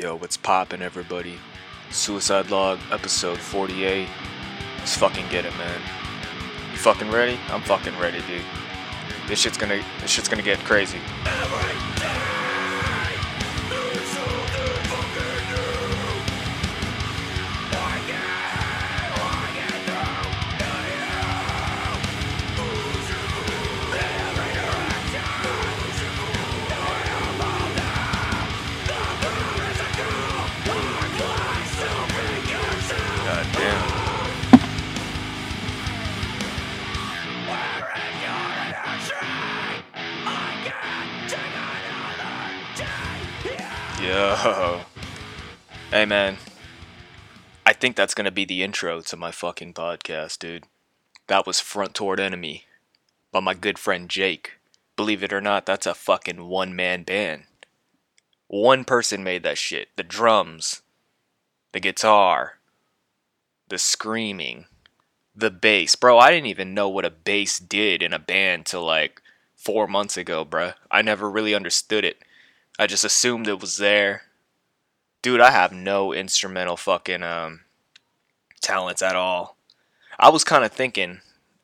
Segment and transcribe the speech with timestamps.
[0.00, 1.34] Yo, what's poppin', everybody?
[1.90, 4.08] Suicide Log, episode 48.
[4.78, 5.78] Let's fucking get it, man.
[6.72, 7.38] You fucking ready?
[7.48, 8.40] I'm fucking ready, dude.
[9.28, 11.00] This shit's gonna, this shit's gonna get crazy.
[44.10, 44.80] Yo.
[45.92, 46.36] Hey, man.
[47.64, 50.64] I think that's gonna be the intro to my fucking podcast, dude.
[51.28, 52.64] That was Front Toward Enemy
[53.30, 54.54] by my good friend Jake.
[54.96, 57.44] Believe it or not, that's a fucking one man band.
[58.48, 59.90] One person made that shit.
[59.94, 60.82] The drums,
[61.70, 62.58] the guitar,
[63.68, 64.64] the screaming,
[65.36, 65.94] the bass.
[65.94, 69.22] Bro, I didn't even know what a bass did in a band till like
[69.54, 70.74] four months ago, bruh.
[70.90, 72.16] I never really understood it.
[72.80, 74.22] I just assumed it was there.
[75.20, 77.60] Dude, I have no instrumental fucking um
[78.62, 79.58] talents at all.
[80.18, 81.20] I was kind of thinking,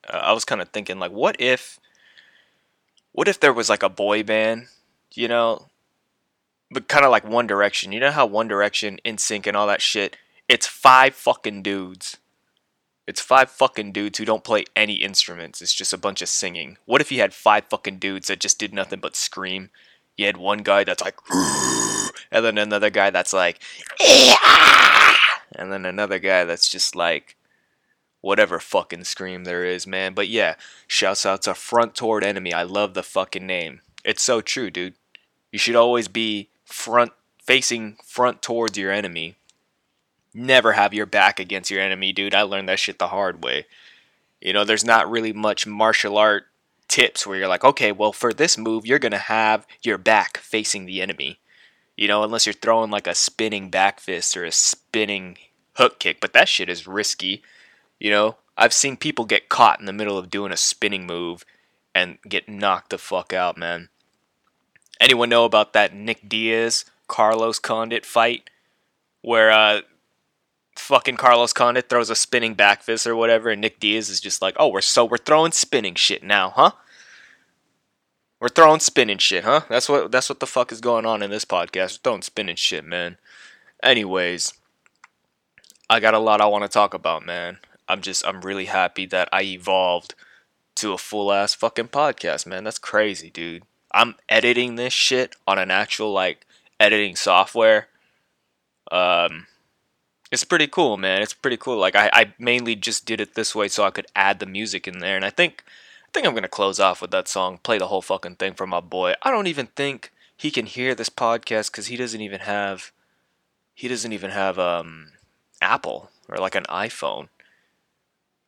[0.07, 1.81] uh, I was kind of thinking like, what if,
[3.13, 4.67] what if there was like a boy band,
[5.15, 5.69] you know,
[6.71, 7.93] but kind of like One Direction.
[7.93, 10.19] You know how One Direction, NSYNC, and all that shit.
[10.51, 12.19] It's five fucking dudes.
[13.07, 15.63] It's five fucking dudes who don't play any instruments.
[15.63, 16.77] It's just a bunch of singing.
[16.85, 19.71] What if you had five fucking dudes that just did nothing but scream?
[20.17, 21.17] You had one guy that's like,
[22.31, 23.61] and then another guy that's like,
[25.55, 27.37] and then another guy that's just like,
[28.21, 30.15] whatever fucking scream there is, man.
[30.15, 30.57] But yeah,
[30.87, 32.53] shouts out to Front Toward Enemy.
[32.53, 33.81] I love the fucking name.
[34.05, 34.95] It's so true, dude.
[35.53, 39.37] You should always be front facing front towards your enemy.
[40.35, 42.35] Never have your back against your enemy, dude.
[42.35, 43.67] I learned that shit the hard way.
[44.41, 46.47] You know, there's not really much martial art
[46.97, 50.39] tips where you're like, okay, well, for this move, you're going to have your back
[50.39, 51.39] facing the enemy.
[51.95, 55.37] You know, unless you're throwing like a spinning back fist or a spinning
[55.75, 57.43] hook kick, but that shit is risky.
[58.01, 61.45] You know, I've seen people get caught in the middle of doing a spinning move
[61.95, 63.91] and get knocked the fuck out, man.
[64.99, 68.49] Anyone know about that Nick Diaz Carlos Condit fight
[69.21, 69.83] where uh
[70.77, 74.41] fucking Carlos Condit throws a spinning back fist or whatever and Nick Diaz is just
[74.41, 76.73] like, "Oh, we're so we're throwing spinning shit now, huh?"
[78.39, 79.63] We're throwing spinning shit, huh?
[79.69, 81.99] That's what that's what the fuck is going on in this podcast.
[81.99, 83.17] We're throwing spinning shit, man.
[83.83, 84.53] Anyways,
[85.89, 87.59] I got a lot I want to talk about, man.
[87.89, 90.15] I'm just I'm really happy that I evolved
[90.77, 92.65] to a full ass fucking podcast, man.
[92.65, 93.63] That's crazy, dude.
[93.93, 96.47] I'm editing this shit on an actual like
[96.79, 97.89] editing software.
[98.93, 99.47] Um
[100.31, 101.23] it's pretty cool, man.
[101.23, 101.79] It's pretty cool.
[101.79, 104.89] Like I, I mainly just did it this way so I could add the music
[104.89, 105.65] in there, and I think
[106.17, 108.81] think I'm gonna close off with that song, play the whole fucking thing for my
[108.81, 109.15] boy.
[109.23, 112.91] I don't even think he can hear this podcast because he doesn't even have
[113.75, 115.13] he doesn't even have um
[115.61, 117.29] Apple or like an iPhone.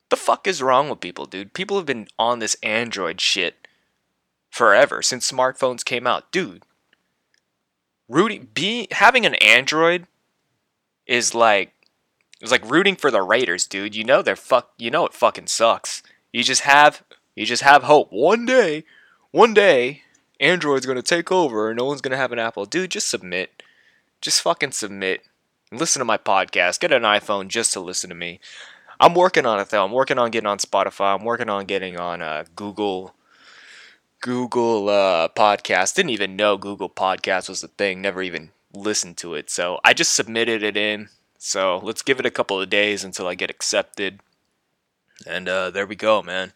[0.09, 1.53] The fuck is wrong with people, dude?
[1.53, 3.69] People have been on this Android shit
[4.50, 6.62] forever since smartphones came out, dude.
[8.09, 10.06] Rooting, be having an Android
[11.06, 11.73] is like
[12.41, 13.95] it's like rooting for the Raiders, dude.
[13.95, 14.73] You know they're fuck.
[14.79, 16.03] You know it fucking sucks.
[16.33, 17.03] You just have
[17.38, 18.12] you just have hope.
[18.12, 18.84] One day,
[19.31, 20.03] one day,
[20.41, 22.65] Android's gonna take over, and no one's gonna have an Apple.
[22.65, 23.62] Dude, just submit.
[24.21, 25.22] Just fucking submit.
[25.71, 26.81] Listen to my podcast.
[26.81, 28.41] Get an iPhone just to listen to me.
[28.99, 29.84] I'm working on it though.
[29.84, 31.15] I'm working on getting on Spotify.
[31.15, 33.15] I'm working on getting on uh, Google
[34.20, 35.94] Google uh, Podcast.
[35.94, 38.03] Didn't even know Google Podcast was a thing.
[38.03, 39.50] Never even listened to it.
[39.50, 41.09] So I just submitted it in.
[41.38, 44.20] So let's give it a couple of days until I get accepted.
[45.26, 46.53] And uh, there we go, man.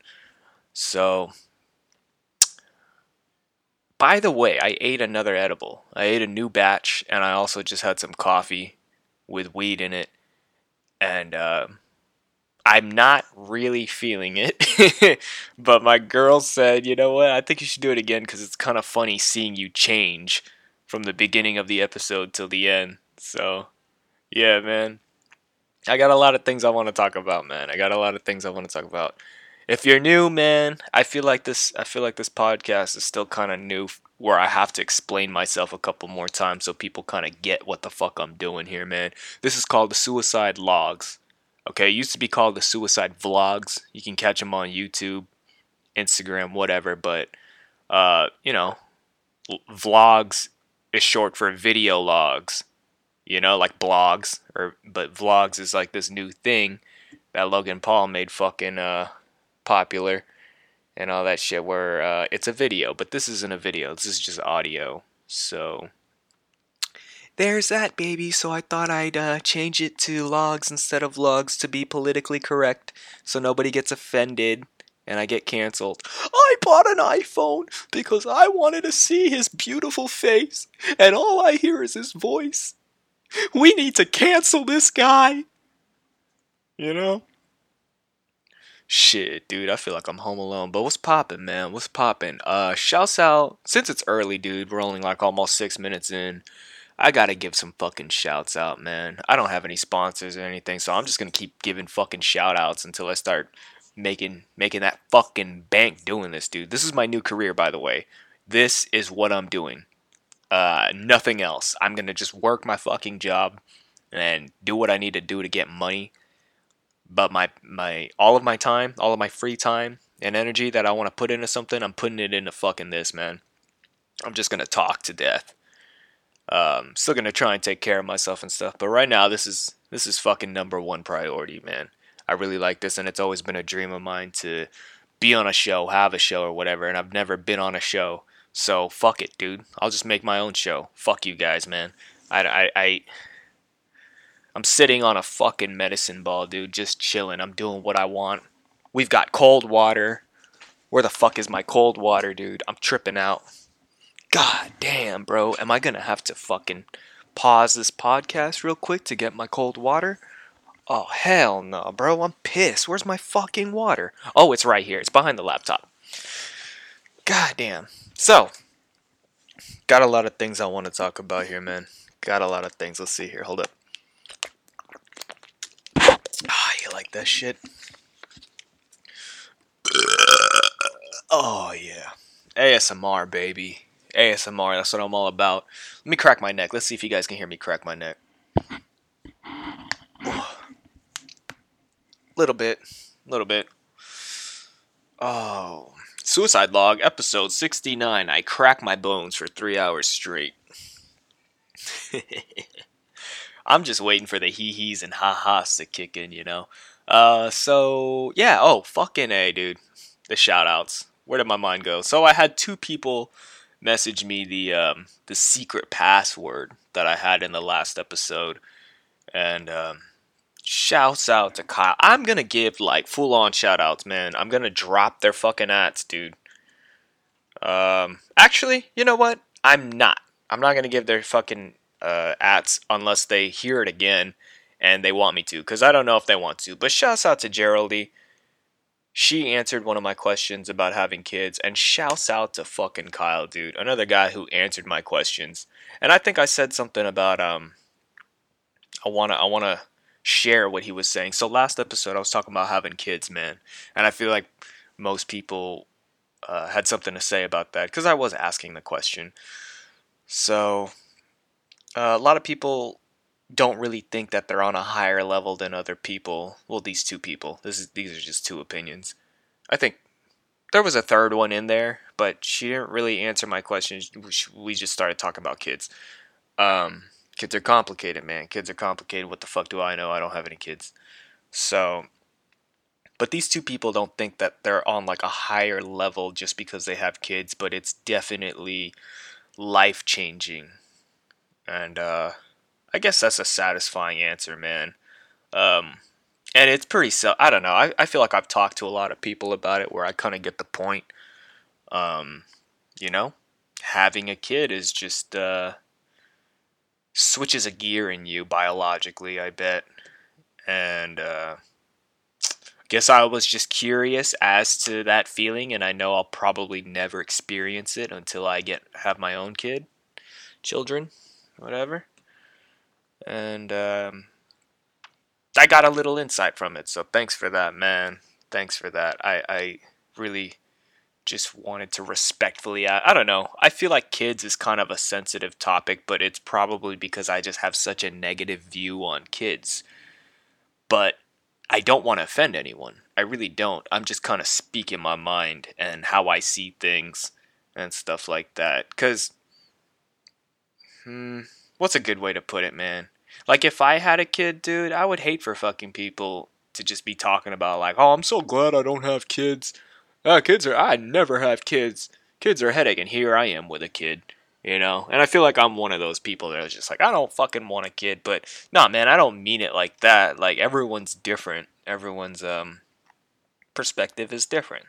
[0.73, 1.33] So,
[3.99, 5.85] by the way, I ate another edible.
[5.95, 8.77] I ate a new batch, and I also just had some coffee
[9.29, 10.11] with weed in it.
[11.01, 11.69] And uh,
[12.65, 15.21] I'm not really feeling it.
[15.59, 17.31] but my girl said, you know what?
[17.31, 20.45] I think you should do it again because it's kind of funny seeing you change
[20.87, 22.99] from the beginning of the episode till the end.
[23.19, 23.67] So,
[24.31, 25.01] yeah, man.
[25.89, 27.69] I got a lot of things I want to talk about, man.
[27.69, 29.17] I got a lot of things I want to talk about.
[29.69, 33.27] If you're new, man, I feel like this I feel like this podcast is still
[33.27, 33.89] kind of new
[34.19, 37.67] where I have to explain myself a couple more times so people kind of get
[37.67, 39.11] what the fuck I'm doing here, man.
[39.41, 41.19] This is called the Suicide Logs.
[41.69, 43.83] Okay, it used to be called the Suicide Vlogs.
[43.93, 45.27] You can catch them on YouTube,
[45.97, 47.29] Instagram, whatever, but
[47.91, 48.77] uh, you know,
[49.71, 50.49] vlogs
[50.93, 52.65] is short for video logs.
[53.27, 56.81] you know, like blogs or but vlogs is like this new thing
[57.33, 59.09] that Logan Paul made fucking uh
[59.73, 60.23] popular
[60.99, 63.95] and all that shit where uh, it's a video, but this isn't a video.
[63.95, 65.03] This is just audio.
[65.27, 65.89] So
[67.37, 68.31] there's that baby.
[68.31, 72.39] So I thought I'd uh, change it to logs instead of vlogs to be politically
[72.39, 72.93] correct
[73.25, 74.65] so nobody gets offended
[75.07, 76.03] and I get canceled.
[76.35, 81.53] I bought an iPhone because I wanted to see his beautiful face and all I
[81.53, 82.75] hear is his voice.
[83.55, 85.45] We need to cancel this guy.
[86.77, 87.23] You know?
[88.95, 90.71] Shit, dude, I feel like I'm home alone.
[90.71, 91.73] But what's poppin', man?
[91.73, 92.41] What's poppin'?
[92.45, 93.57] Uh, shouts out.
[93.65, 96.43] Since it's early, dude, we're only like almost six minutes in.
[96.99, 99.21] I gotta give some fucking shouts out, man.
[99.27, 102.59] I don't have any sponsors or anything, so I'm just gonna keep giving fucking shout
[102.59, 103.49] outs until I start
[103.97, 106.69] making making that fucking bank doing this, dude.
[106.69, 108.05] This is my new career, by the way.
[108.47, 109.87] This is what I'm doing.
[110.51, 111.75] Uh, nothing else.
[111.81, 113.59] I'm gonna just work my fucking job
[114.13, 116.13] and do what I need to do to get money.
[117.15, 120.87] But my my all of my time, all of my free time and energy that
[120.87, 123.41] I want to put into something, I'm putting it into fucking this, man.
[124.25, 125.55] I'm just gonna talk to death.
[126.49, 129.47] Um, still gonna try and take care of myself and stuff, but right now this
[129.47, 131.91] is this is fucking number one priority, man.
[132.27, 134.67] I really like this, and it's always been a dream of mine to
[135.21, 136.89] be on a show, have a show, or whatever.
[136.89, 138.23] And I've never been on a show,
[138.53, 139.65] so fuck it, dude.
[139.81, 140.89] I'll just make my own show.
[140.95, 141.93] Fuck you guys, man.
[142.31, 143.01] I, I, I
[144.55, 147.41] I'm sitting on a fucking medicine ball, dude, just chilling.
[147.41, 148.43] I'm doing what I want.
[148.93, 150.25] We've got cold water.
[150.91, 152.63] Where the fuck is my cold water, dude?
[152.69, 153.43] I'm tripping out.
[154.31, 155.55] God damn, bro.
[155.59, 156.85] Am I gonna have to fucking
[157.35, 160.19] pause this podcast real quick to get my cold water?
[160.89, 162.23] Oh, hell no, bro.
[162.23, 162.89] I'm pissed.
[162.89, 164.13] Where's my fucking water?
[164.37, 164.99] Oh, it's right here.
[164.99, 165.89] It's behind the laptop.
[167.25, 167.87] God damn.
[168.15, 168.51] So,
[169.87, 171.87] got a lot of things I want to talk about here, man.
[172.21, 173.01] Got a lot of things.
[173.01, 173.45] Let's see here.
[173.45, 173.71] Hold up.
[176.49, 176.73] Ah,
[177.13, 177.57] that shit?
[181.31, 182.11] Oh, yeah.
[182.57, 183.87] ASMR, baby.
[184.15, 184.77] ASMR.
[184.77, 185.65] That's what I'm all about.
[186.05, 186.75] Let me crack my neck.
[186.75, 188.19] Let's see if you guys can hear me crack my neck.
[192.37, 192.81] Little bit.
[193.27, 193.69] Little bit.
[195.19, 195.95] Oh.
[196.23, 198.29] Suicide Log, episode 69.
[198.29, 200.53] I crack my bones for three hours straight.
[203.67, 206.69] I'm just waiting for the hee hees and ha ha's to kick in, you know?
[207.09, 208.59] Uh, so, yeah.
[208.61, 209.79] Oh, fucking A, dude.
[210.29, 211.07] The shout outs.
[211.25, 212.01] Where did my mind go?
[212.03, 213.33] So I had two people
[213.81, 218.59] message me the um, the secret password that I had in the last episode,
[219.35, 220.01] and um,
[220.63, 221.97] shouts out to Kyle.
[222.01, 224.33] I'm gonna give like full on shout outs, man.
[224.37, 226.35] I'm gonna drop their fucking ads, dude.
[227.61, 229.41] Um, actually, you know what?
[229.65, 230.19] I'm not.
[230.49, 234.35] I'm not gonna give their fucking uh, ads unless they hear it again
[234.83, 236.77] and they want me to, because I don't know if they want to.
[236.77, 238.09] But shouts out to Geraldine
[239.13, 243.47] she answered one of my questions about having kids and shouts out to fucking Kyle,
[243.47, 243.77] dude.
[243.77, 245.67] Another guy who answered my questions.
[246.01, 247.73] And I think I said something about um
[249.05, 249.83] I wanna I wanna
[250.23, 251.33] share what he was saying.
[251.33, 253.59] So last episode I was talking about having kids, man.
[253.95, 254.47] And I feel like
[254.97, 255.87] most people
[256.49, 259.33] uh, had something to say about that because I was asking the question.
[260.27, 260.91] So
[261.95, 262.99] uh, a lot of people
[263.55, 266.57] don't really think that they're on a higher level than other people.
[266.69, 267.61] Well, these two people.
[267.63, 269.15] This is these are just two opinions.
[269.69, 269.97] I think
[270.73, 274.11] there was a third one in there, but she didn't really answer my questions.
[274.55, 275.91] We just started talking about kids.
[276.59, 277.05] Um,
[277.37, 278.47] kids are complicated, man.
[278.47, 279.29] Kids are complicated.
[279.29, 280.11] What the fuck do I know?
[280.11, 280.93] I don't have any kids.
[281.51, 282.07] So,
[283.19, 286.87] but these two people don't think that they're on like a higher level just because
[286.87, 288.95] they have kids, but it's definitely
[289.59, 290.71] life changing.
[291.69, 292.33] And uh
[292.95, 294.95] I guess that's a satisfying answer, man.
[295.53, 295.99] Um,
[296.55, 297.73] and it's pretty so I don't know.
[297.73, 300.13] I, I feel like I've talked to a lot of people about it where I
[300.13, 301.05] kind of get the point.
[301.91, 302.45] Um,
[303.01, 303.33] you know,
[303.83, 305.73] having a kid is just uh,
[307.13, 309.85] switches a gear in you biologically, I bet.
[310.67, 311.57] And uh,
[312.89, 317.21] guess I was just curious as to that feeling, and I know I'll probably never
[317.21, 319.87] experience it until I get have my own kid,
[320.63, 321.11] children,
[321.59, 322.05] whatever
[323.27, 324.25] and um,
[325.57, 326.89] I got a little insight from it.
[326.89, 328.19] So thanks for that, man.
[328.51, 329.17] Thanks for that.
[329.25, 329.79] I I
[330.17, 330.55] really
[331.25, 334.91] just wanted to respectfully I, I don't know i feel like kids is kind of
[334.91, 339.25] a sensitive topic but it's probably because i just have such a negative view on
[339.31, 339.85] kids
[340.89, 341.15] but
[341.71, 345.17] i don't want to offend anyone i really don't i'm just kind of speaking my
[345.17, 347.31] mind and how i see things
[347.77, 349.33] and stuff like that because
[351.05, 351.41] hmm,
[351.79, 353.09] what's a good way to put it man
[353.47, 357.05] Like if I had a kid, dude, I would hate for fucking people to just
[357.05, 359.73] be talking about like, oh, I'm so glad I don't have kids.
[360.25, 362.09] Uh, kids are I never have kids.
[362.41, 364.23] Kids are a headache, and here I am with a kid.
[364.65, 367.01] You know, and I feel like I'm one of those people that is just like,
[367.01, 370.39] I don't fucking want a kid, but nah, man, I don't mean it like that.
[370.39, 371.69] Like everyone's different.
[371.85, 372.81] Everyone's um
[373.75, 374.87] perspective is different,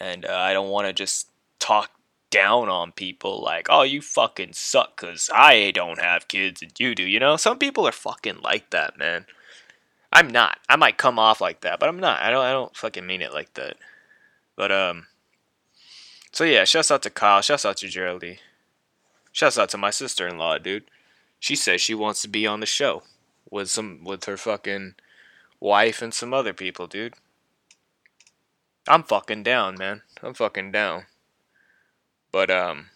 [0.00, 1.90] and uh, I don't want to just talk
[2.32, 6.96] down on people like, oh, you fucking suck because I don't have kids and you
[6.96, 7.04] do.
[7.04, 9.26] You know, some people are fucking like that, man.
[10.12, 10.58] I'm not.
[10.68, 12.20] I might come off like that, but I'm not.
[12.20, 12.44] I don't.
[12.44, 13.76] I don't fucking mean it like that.
[14.56, 15.06] But um.
[16.32, 17.42] So yeah, shouts out to Kyle.
[17.42, 18.38] Shouts out to Geraldine.
[19.30, 20.84] Shouts out to my sister in law, dude.
[21.38, 23.02] She says she wants to be on the show
[23.50, 24.94] with some with her fucking
[25.60, 27.14] wife and some other people, dude.
[28.88, 30.02] I'm fucking down, man.
[30.22, 31.04] I'm fucking down.
[32.32, 32.86] But um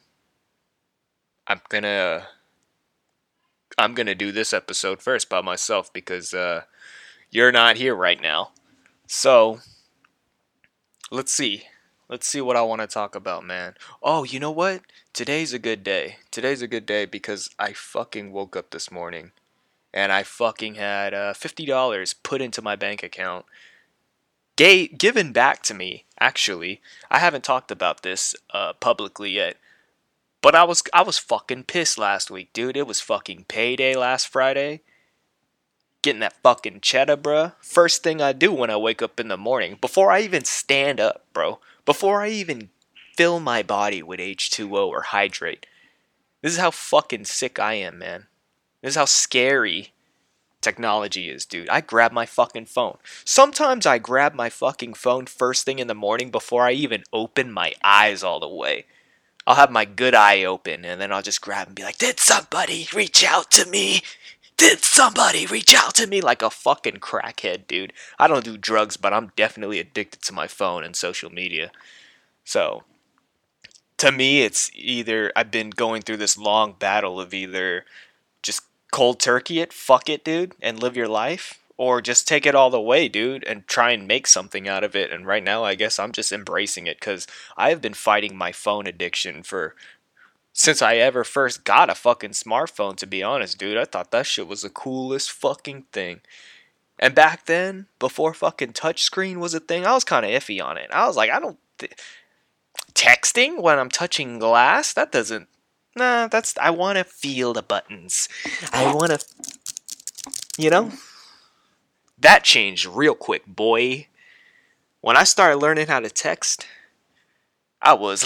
[1.47, 2.29] I'm gonna
[3.79, 6.63] I'm gonna do this episode first by myself because uh
[7.31, 8.51] you're not here right now.
[9.07, 9.61] So
[11.11, 11.65] let's see.
[12.09, 13.75] Let's see what I want to talk about, man.
[14.01, 14.83] Oh, you know what?
[15.13, 16.19] Today's a good day.
[16.31, 19.33] Today's a good day because I fucking woke up this morning
[19.93, 23.45] and I fucking had uh, $50 put into my bank account.
[24.57, 26.81] Gay, given back to me, actually.
[27.11, 29.57] I haven't talked about this uh, publicly yet.
[30.43, 32.77] But I was I was fucking pissed last week, dude.
[32.77, 34.81] It was fucking payday last Friday.
[36.03, 37.55] Getting that fucking cheddar, bruh.
[37.61, 41.01] First thing I do when I wake up in the morning, before I even stand
[41.01, 42.69] up, bro before I even
[43.17, 45.65] fill my body with H2O or hydrate.
[46.43, 48.27] This is how fucking sick I am, man.
[48.83, 49.93] This is how scary
[50.67, 51.69] technology is, dude.
[51.69, 52.99] I grab my fucking phone.
[53.25, 57.53] Sometimes I grab my fucking phone first thing in the morning before I even open
[57.53, 58.85] my eyes all the way.
[59.47, 62.19] I'll have my good eye open and then I'll just grab and be like, Did
[62.19, 64.03] somebody reach out to me?
[64.57, 67.93] Did somebody reach out to me like a fucking crackhead, dude?
[68.19, 71.71] I don't do drugs, but I'm definitely addicted to my phone and social media.
[72.45, 72.83] So,
[73.99, 77.85] to me, it's either I've been going through this long battle of either
[78.93, 82.71] cold turkey it, fuck it, dude, and live your life, or just take it all
[82.71, 85.13] the way, dude, and try and make something out of it.
[85.13, 87.27] And right now, I guess I'm just embracing it because
[87.57, 89.75] I have been fighting my phone addiction for
[90.53, 93.77] since I ever first got a fucking smartphone, to be honest, dude.
[93.77, 96.23] I thought that shit was the coolest fucking thing.
[96.99, 100.79] And back then, before fucking touchscreen was a thing, I was kind of iffy on
[100.79, 100.91] it.
[100.91, 101.59] I was like, I don't.
[101.79, 101.93] Th-
[102.95, 104.95] texting when I'm touching glass?
[104.95, 105.49] That doesn't.
[105.97, 106.57] Nah, that's.
[106.59, 108.29] I want to feel the buttons.
[108.73, 109.27] I want to.
[110.59, 110.93] You know?
[112.19, 114.07] That changed real quick, boy.
[115.01, 116.67] When I started learning how to text,
[117.81, 118.25] I was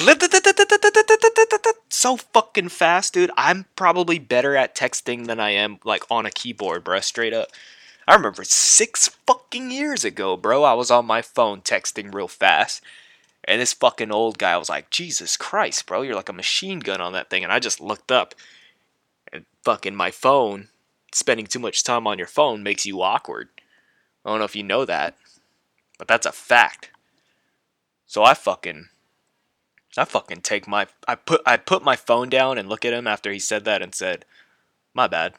[1.88, 3.30] so fucking fast, dude.
[3.36, 7.00] I'm probably better at texting than I am like on a keyboard, bro.
[7.00, 7.48] Straight up.
[8.08, 10.64] I remember six fucking years ago, bro.
[10.64, 12.82] I was on my phone texting real fast.
[13.50, 17.00] And this fucking old guy was like, Jesus Christ, bro, you're like a machine gun
[17.00, 17.42] on that thing.
[17.42, 18.36] And I just looked up
[19.32, 20.68] and fucking my phone,
[21.12, 23.48] spending too much time on your phone makes you awkward.
[24.24, 25.16] I don't know if you know that,
[25.98, 26.90] but that's a fact.
[28.06, 28.86] So I fucking
[29.98, 33.08] I fucking take my I put I put my phone down and look at him
[33.08, 34.24] after he said that and said,
[34.94, 35.34] "My bad.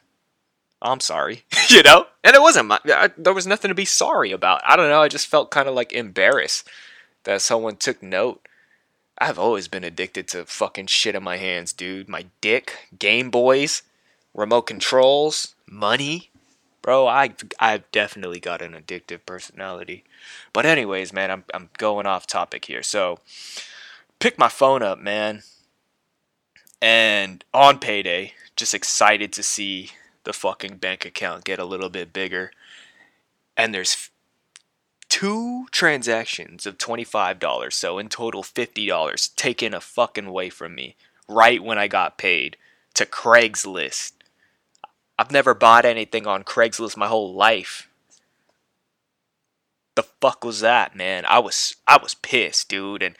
[0.82, 2.08] I'm sorry." you know?
[2.22, 4.60] And it wasn't my I, there was nothing to be sorry about.
[4.66, 6.68] I don't know, I just felt kind of like embarrassed
[7.24, 8.46] that someone took note.
[9.18, 12.08] I've always been addicted to fucking shit in my hands, dude.
[12.08, 13.82] My dick, Game Boys,
[14.34, 16.30] remote controls, money.
[16.80, 20.04] Bro, I I've definitely got an addictive personality.
[20.52, 22.82] But anyways, man, I'm I'm going off topic here.
[22.82, 23.18] So,
[24.18, 25.42] pick my phone up, man.
[26.80, 29.92] And on payday, just excited to see
[30.24, 32.50] the fucking bank account get a little bit bigger.
[33.56, 34.10] And there's
[35.12, 40.96] two transactions of $25, so in total $50 taken a fucking way from me
[41.28, 42.56] right when I got paid
[42.94, 44.12] to Craigslist.
[45.18, 47.90] I've never bought anything on Craigslist my whole life.
[49.96, 51.26] The fuck was that, man?
[51.28, 53.14] I was I was pissed, dude, and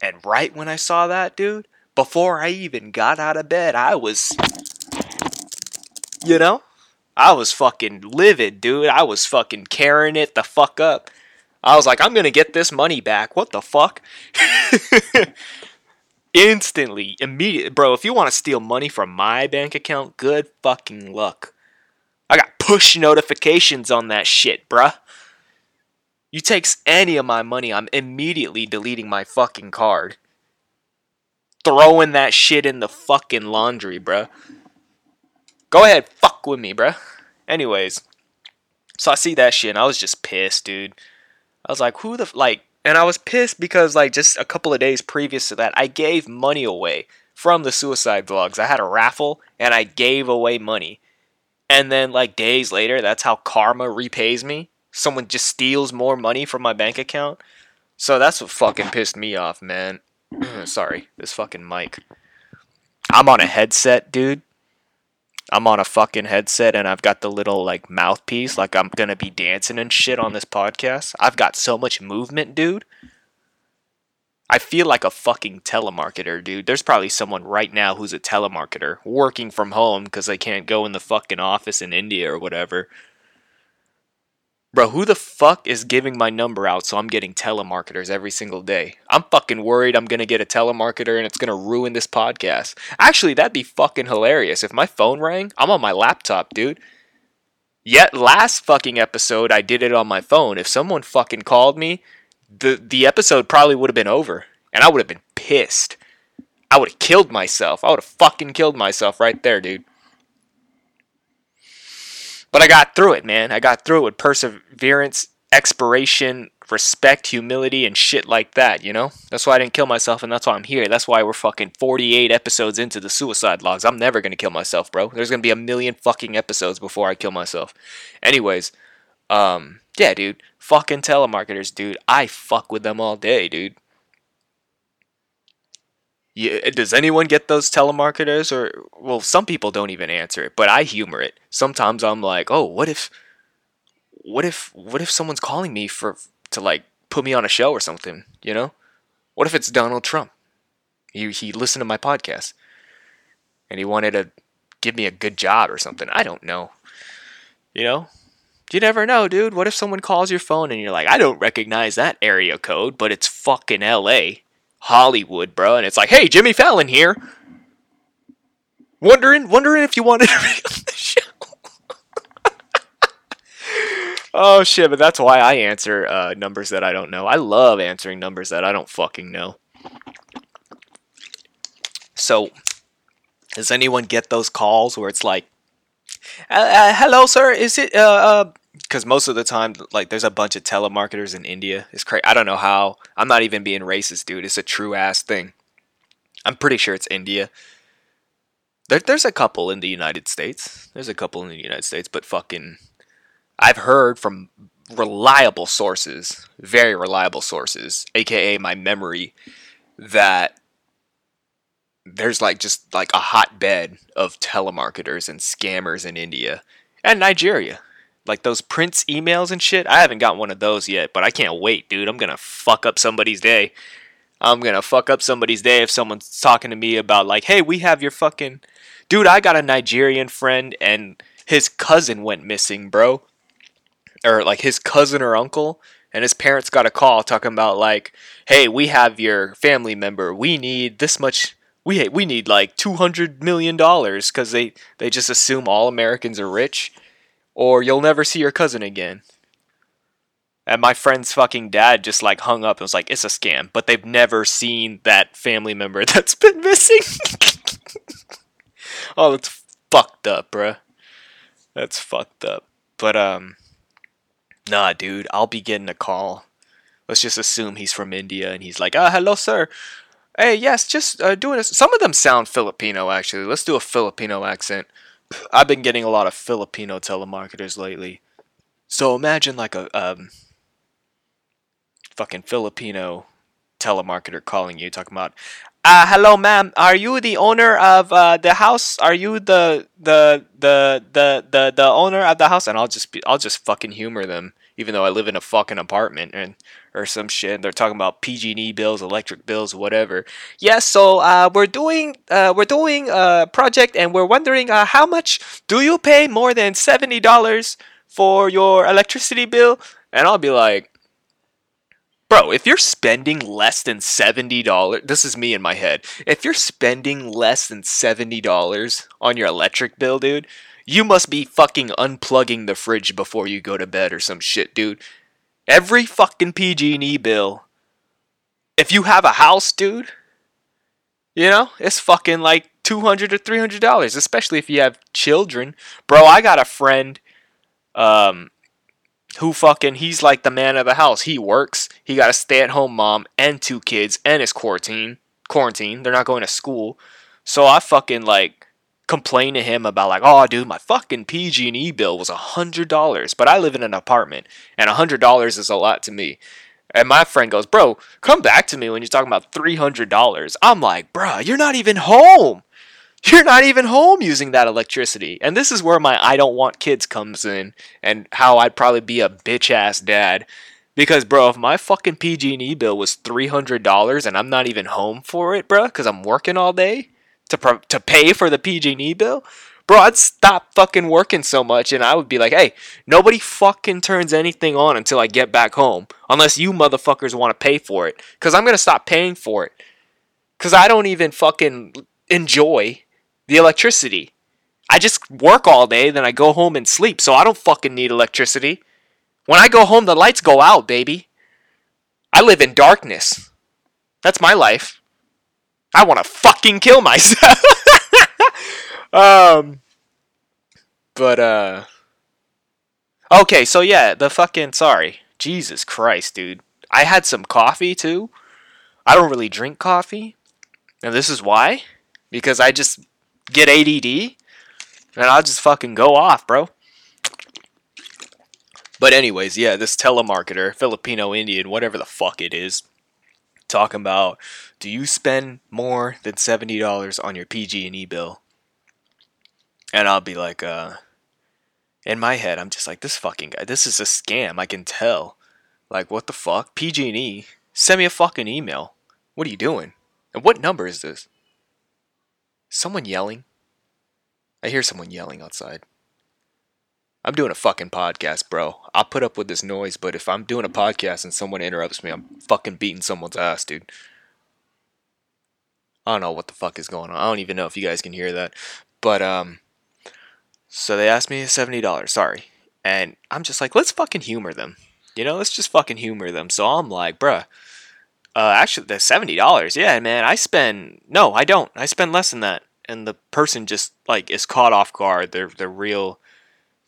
[0.00, 3.94] and right when I saw that, dude, before I even got out of bed, I
[3.94, 4.34] was.
[6.24, 6.62] You know?
[7.14, 8.88] I was fucking livid, dude.
[8.88, 11.10] I was fucking carrying it the fuck up.
[11.62, 13.36] I was like, I'm gonna get this money back.
[13.36, 14.02] What the fuck?
[16.34, 17.94] Instantly, immediate, bro.
[17.94, 21.54] If you want to steal money from my bank account, good fucking luck.
[22.28, 24.94] I got push notifications on that shit, bruh.
[26.30, 30.16] You takes any of my money, I'm immediately deleting my fucking card.
[31.64, 34.28] Throwing that shit in the fucking laundry, bruh.
[35.70, 36.96] Go ahead, fuck with me, bruh.
[37.48, 38.02] Anyways,
[38.98, 40.94] so I see that shit and I was just pissed, dude.
[41.66, 42.34] I was like, who the f-?
[42.34, 45.72] like, and I was pissed because like just a couple of days previous to that,
[45.76, 48.58] I gave money away from the suicide vlogs.
[48.58, 51.00] I had a raffle and I gave away money.
[51.68, 54.70] And then like days later, that's how karma repays me.
[54.92, 57.40] Someone just steals more money from my bank account.
[57.96, 60.00] So that's what fucking pissed me off, man.
[60.64, 61.98] Sorry, this fucking mic.
[63.12, 64.42] I'm on a headset, dude.
[65.52, 69.16] I'm on a fucking headset and I've got the little like mouthpiece, like I'm gonna
[69.16, 71.14] be dancing and shit on this podcast.
[71.20, 72.84] I've got so much movement, dude.
[74.48, 76.66] I feel like a fucking telemarketer, dude.
[76.66, 80.86] There's probably someone right now who's a telemarketer working from home because they can't go
[80.86, 82.88] in the fucking office in India or whatever.
[84.76, 88.60] Bro, who the fuck is giving my number out so I'm getting telemarketers every single
[88.60, 88.96] day?
[89.08, 92.76] I'm fucking worried I'm gonna get a telemarketer and it's gonna ruin this podcast.
[92.98, 94.62] Actually, that'd be fucking hilarious.
[94.62, 96.78] If my phone rang, I'm on my laptop, dude.
[97.84, 100.58] Yet last fucking episode I did it on my phone.
[100.58, 102.02] If someone fucking called me,
[102.50, 104.44] the the episode probably would have been over.
[104.74, 105.96] And I would have been pissed.
[106.70, 107.82] I would have killed myself.
[107.82, 109.85] I would have fucking killed myself right there, dude.
[112.56, 113.52] But I got through it, man.
[113.52, 119.10] I got through it with perseverance, expiration, respect, humility, and shit like that, you know?
[119.30, 120.88] That's why I didn't kill myself, and that's why I'm here.
[120.88, 123.84] That's why we're fucking 48 episodes into the suicide logs.
[123.84, 125.08] I'm never gonna kill myself, bro.
[125.10, 127.74] There's gonna be a million fucking episodes before I kill myself.
[128.22, 128.72] Anyways,
[129.28, 130.42] um, yeah, dude.
[130.58, 131.98] Fucking telemarketers, dude.
[132.08, 133.74] I fuck with them all day, dude.
[136.38, 138.52] Yeah, uh, does anyone get those telemarketers?
[138.52, 141.40] Or well some people don't even answer it but i humor it.
[141.50, 143.10] Sometimes i'm like oh what if
[144.10, 146.16] what if what if someone's calling me for
[146.50, 148.72] to like put me on a show or something you know?
[149.34, 150.30] What if it's donald trump?
[151.12, 152.52] He, he listened to my podcast.
[153.70, 154.30] And he wanted to
[154.82, 156.08] give me a good job or something.
[156.12, 156.72] I don't know.
[157.72, 158.08] You know?
[158.70, 159.54] You never know dude.
[159.54, 162.98] What if someone calls your phone and you're like i don't recognize that area code
[162.98, 164.20] but it's fucking la
[164.86, 165.76] Hollywood, bro.
[165.76, 167.16] And it's like, hey, Jimmy Fallon here.
[169.00, 171.20] Wondering, wondering if you wanted to be on the show.
[174.34, 174.88] oh shit!
[174.88, 177.26] But that's why I answer uh, numbers that I don't know.
[177.26, 179.56] I love answering numbers that I don't fucking know.
[182.14, 182.50] So,
[183.54, 185.46] does anyone get those calls where it's like,
[186.48, 187.50] uh, uh, "Hello, sir.
[187.50, 191.34] Is it uh, uh because most of the time, like, there's a bunch of telemarketers
[191.34, 191.86] in India.
[191.92, 192.24] It's crazy.
[192.24, 192.96] I don't know how.
[193.16, 194.44] I'm not even being racist, dude.
[194.44, 195.52] It's a true ass thing.
[196.44, 197.50] I'm pretty sure it's India.
[198.88, 200.88] There, there's a couple in the United States.
[200.94, 202.78] There's a couple in the United States, but fucking,
[203.58, 204.50] I've heard from
[204.94, 209.34] reliable sources, very reliable sources, aka my memory,
[209.98, 210.60] that
[212.04, 216.62] there's like just like a hotbed of telemarketers and scammers in India
[217.02, 217.80] and Nigeria
[218.28, 219.86] like those Prince emails and shit.
[219.86, 222.08] I haven't got one of those yet, but I can't wait, dude.
[222.08, 223.72] I'm gonna fuck up somebody's day.
[224.40, 227.80] I'm gonna fuck up somebody's day if someone's talking to me about like, hey, we
[227.80, 228.60] have your fucking
[229.08, 229.26] dude.
[229.26, 233.22] I got a Nigerian friend and his cousin went missing, bro,
[234.24, 235.80] or like his cousin or uncle,
[236.12, 238.12] and his parents got a call talking about like,
[238.48, 240.34] hey, we have your family member.
[240.34, 241.56] We need this much.
[241.84, 246.40] We we need like two hundred million dollars because they they just assume all Americans
[246.40, 246.92] are rich
[247.56, 249.22] or you'll never see your cousin again.
[250.66, 253.70] And my friend's fucking dad just like hung up and was like, it's a scam.
[253.72, 256.98] But they've never seen that family member that's been missing.
[259.16, 260.76] oh, that's fucked up, bruh.
[261.74, 262.64] That's fucked up.
[262.98, 263.56] But, um,
[264.68, 266.44] nah, dude, I'll be getting a call.
[267.08, 269.68] Let's just assume he's from India and he's like, ah, hello, sir.
[270.38, 271.68] Hey, yes, just uh, doing this.
[271.68, 273.44] Some of them sound Filipino, actually.
[273.44, 274.86] Let's do a Filipino accent.
[275.52, 278.20] I've been getting a lot of Filipino telemarketers lately.
[278.88, 280.30] So imagine like a um,
[282.14, 283.26] fucking Filipino
[283.80, 285.34] telemarketer calling you, talking about,
[285.84, 286.72] uh, hello, ma'am.
[286.76, 288.98] Are you the owner of uh, the house?
[288.98, 292.66] Are you the the the the the the owner of the house?
[292.66, 295.40] And I'll just be, I'll just fucking humor them, even though I live in a
[295.40, 296.54] fucking apartment and
[296.94, 297.62] or some shit.
[297.62, 300.24] They're talking about PG&E bills, electric bills, whatever.
[300.58, 305.06] Yes, so uh, we're doing uh, we're doing a project, and we're wondering uh, how
[305.06, 309.78] much do you pay more than seventy dollars for your electricity bill?
[310.12, 310.90] And I'll be like,
[312.28, 316.04] Bro, if you're spending less than $70, this is me in my head.
[316.26, 320.48] If you're spending less than $70 on your electric bill, dude,
[320.86, 324.74] you must be fucking unplugging the fridge before you go to bed or some shit,
[324.74, 325.00] dude.
[325.66, 327.64] Every fucking PG&E bill.
[328.76, 330.08] If you have a house, dude,
[331.34, 335.74] you know, it's fucking like 200 or 300 dollars especially if you have children.
[336.06, 337.18] Bro i got a friend
[337.96, 338.50] um
[339.38, 341.22] who fucking he's like the man of the house.
[341.22, 341.88] He works.
[342.04, 345.18] He got a stay-at-home mom and two kids and his quarantine
[345.48, 346.02] quarantine.
[346.02, 346.96] They're not going to school.
[347.44, 348.65] So i fucking like
[349.06, 353.34] complain to him about like oh dude my fucking pg&e bill was a hundred dollars
[353.34, 356.38] but i live in an apartment and a hundred dollars is a lot to me
[356.96, 360.56] and my friend goes, Bro, come back to me when you're talking about $300.
[360.62, 362.62] I'm like, Bruh, you're not even home.
[363.24, 365.38] You're not even home using that electricity.
[365.42, 369.00] And this is where my I don't want kids comes in and how I'd probably
[369.00, 370.46] be a bitch ass dad.
[370.94, 375.54] Because, bro, if my fucking PG&E bill was $300 and I'm not even home for
[375.54, 377.10] it, bro, because I'm working all day
[377.48, 379.44] to, pro- to pay for the PG&E bill,
[379.86, 382.72] bro, I'd stop fucking working so much and I would be like, hey,
[383.06, 386.06] nobody fucking turns anything on until I get back home.
[386.28, 388.20] Unless you motherfuckers want to pay for it.
[388.34, 389.72] Because I'm to stop paying for it.
[390.58, 391.94] Because I don't even fucking
[392.28, 393.02] enjoy
[393.46, 394.32] the electricity.
[394.88, 397.94] I just work all day, then I go home and sleep, so I don't fucking
[397.94, 398.82] need electricity.
[399.46, 401.28] When I go home, the lights go out, baby.
[402.32, 403.50] I live in darkness.
[404.22, 405.00] That's my life.
[405.94, 407.58] I want to fucking kill myself.
[409.12, 409.80] um,
[411.14, 411.84] but uh,
[413.32, 416.60] okay, so yeah, the fucking sorry, Jesus Christ, dude.
[416.90, 418.30] I had some coffee too.
[419.06, 420.36] I don't really drink coffee,
[421.02, 421.82] and this is why,
[422.30, 423.00] because I just
[423.52, 424.34] get ADD,
[425.16, 426.68] and I'll just fucking go off, bro.
[428.98, 432.82] But anyways, yeah, this telemarketer, Filipino Indian, whatever the fuck it is,
[433.68, 434.38] talking about,
[434.78, 438.42] do you spend more than seventy dollars on your PG&E bill?
[439.92, 440.94] And I'll be like, uh,
[442.04, 444.58] in my head, I'm just like, this fucking guy, this is a scam.
[444.58, 445.36] I can tell.
[445.88, 446.74] Like, what the fuck?
[446.74, 448.94] PG&E, send me a fucking email.
[449.34, 449.92] What are you doing?
[450.34, 451.28] And what number is this?
[452.68, 453.44] Someone yelling?
[454.62, 455.84] I hear someone yelling outside.
[457.24, 458.76] I'm doing a fucking podcast, bro.
[458.94, 462.04] I'll put up with this noise, but if I'm doing a podcast and someone interrupts
[462.04, 463.90] me, I'm fucking beating someone's ass, dude.
[466.06, 467.16] I don't know what the fuck is going on.
[467.16, 468.54] I don't even know if you guys can hear that.
[469.00, 469.58] But um
[470.68, 472.44] so they asked me $70, sorry.
[472.84, 474.76] And I'm just like, let's fucking humor them.
[475.16, 476.50] You know, let's just fucking humor them.
[476.50, 477.46] So I'm like, bruh,
[478.36, 481.70] uh, actually, the $70, yeah, man, I spend, no, I don't.
[481.74, 482.62] I spend less than that.
[482.86, 485.32] And the person just, like, is caught off guard.
[485.32, 486.20] They're, they're real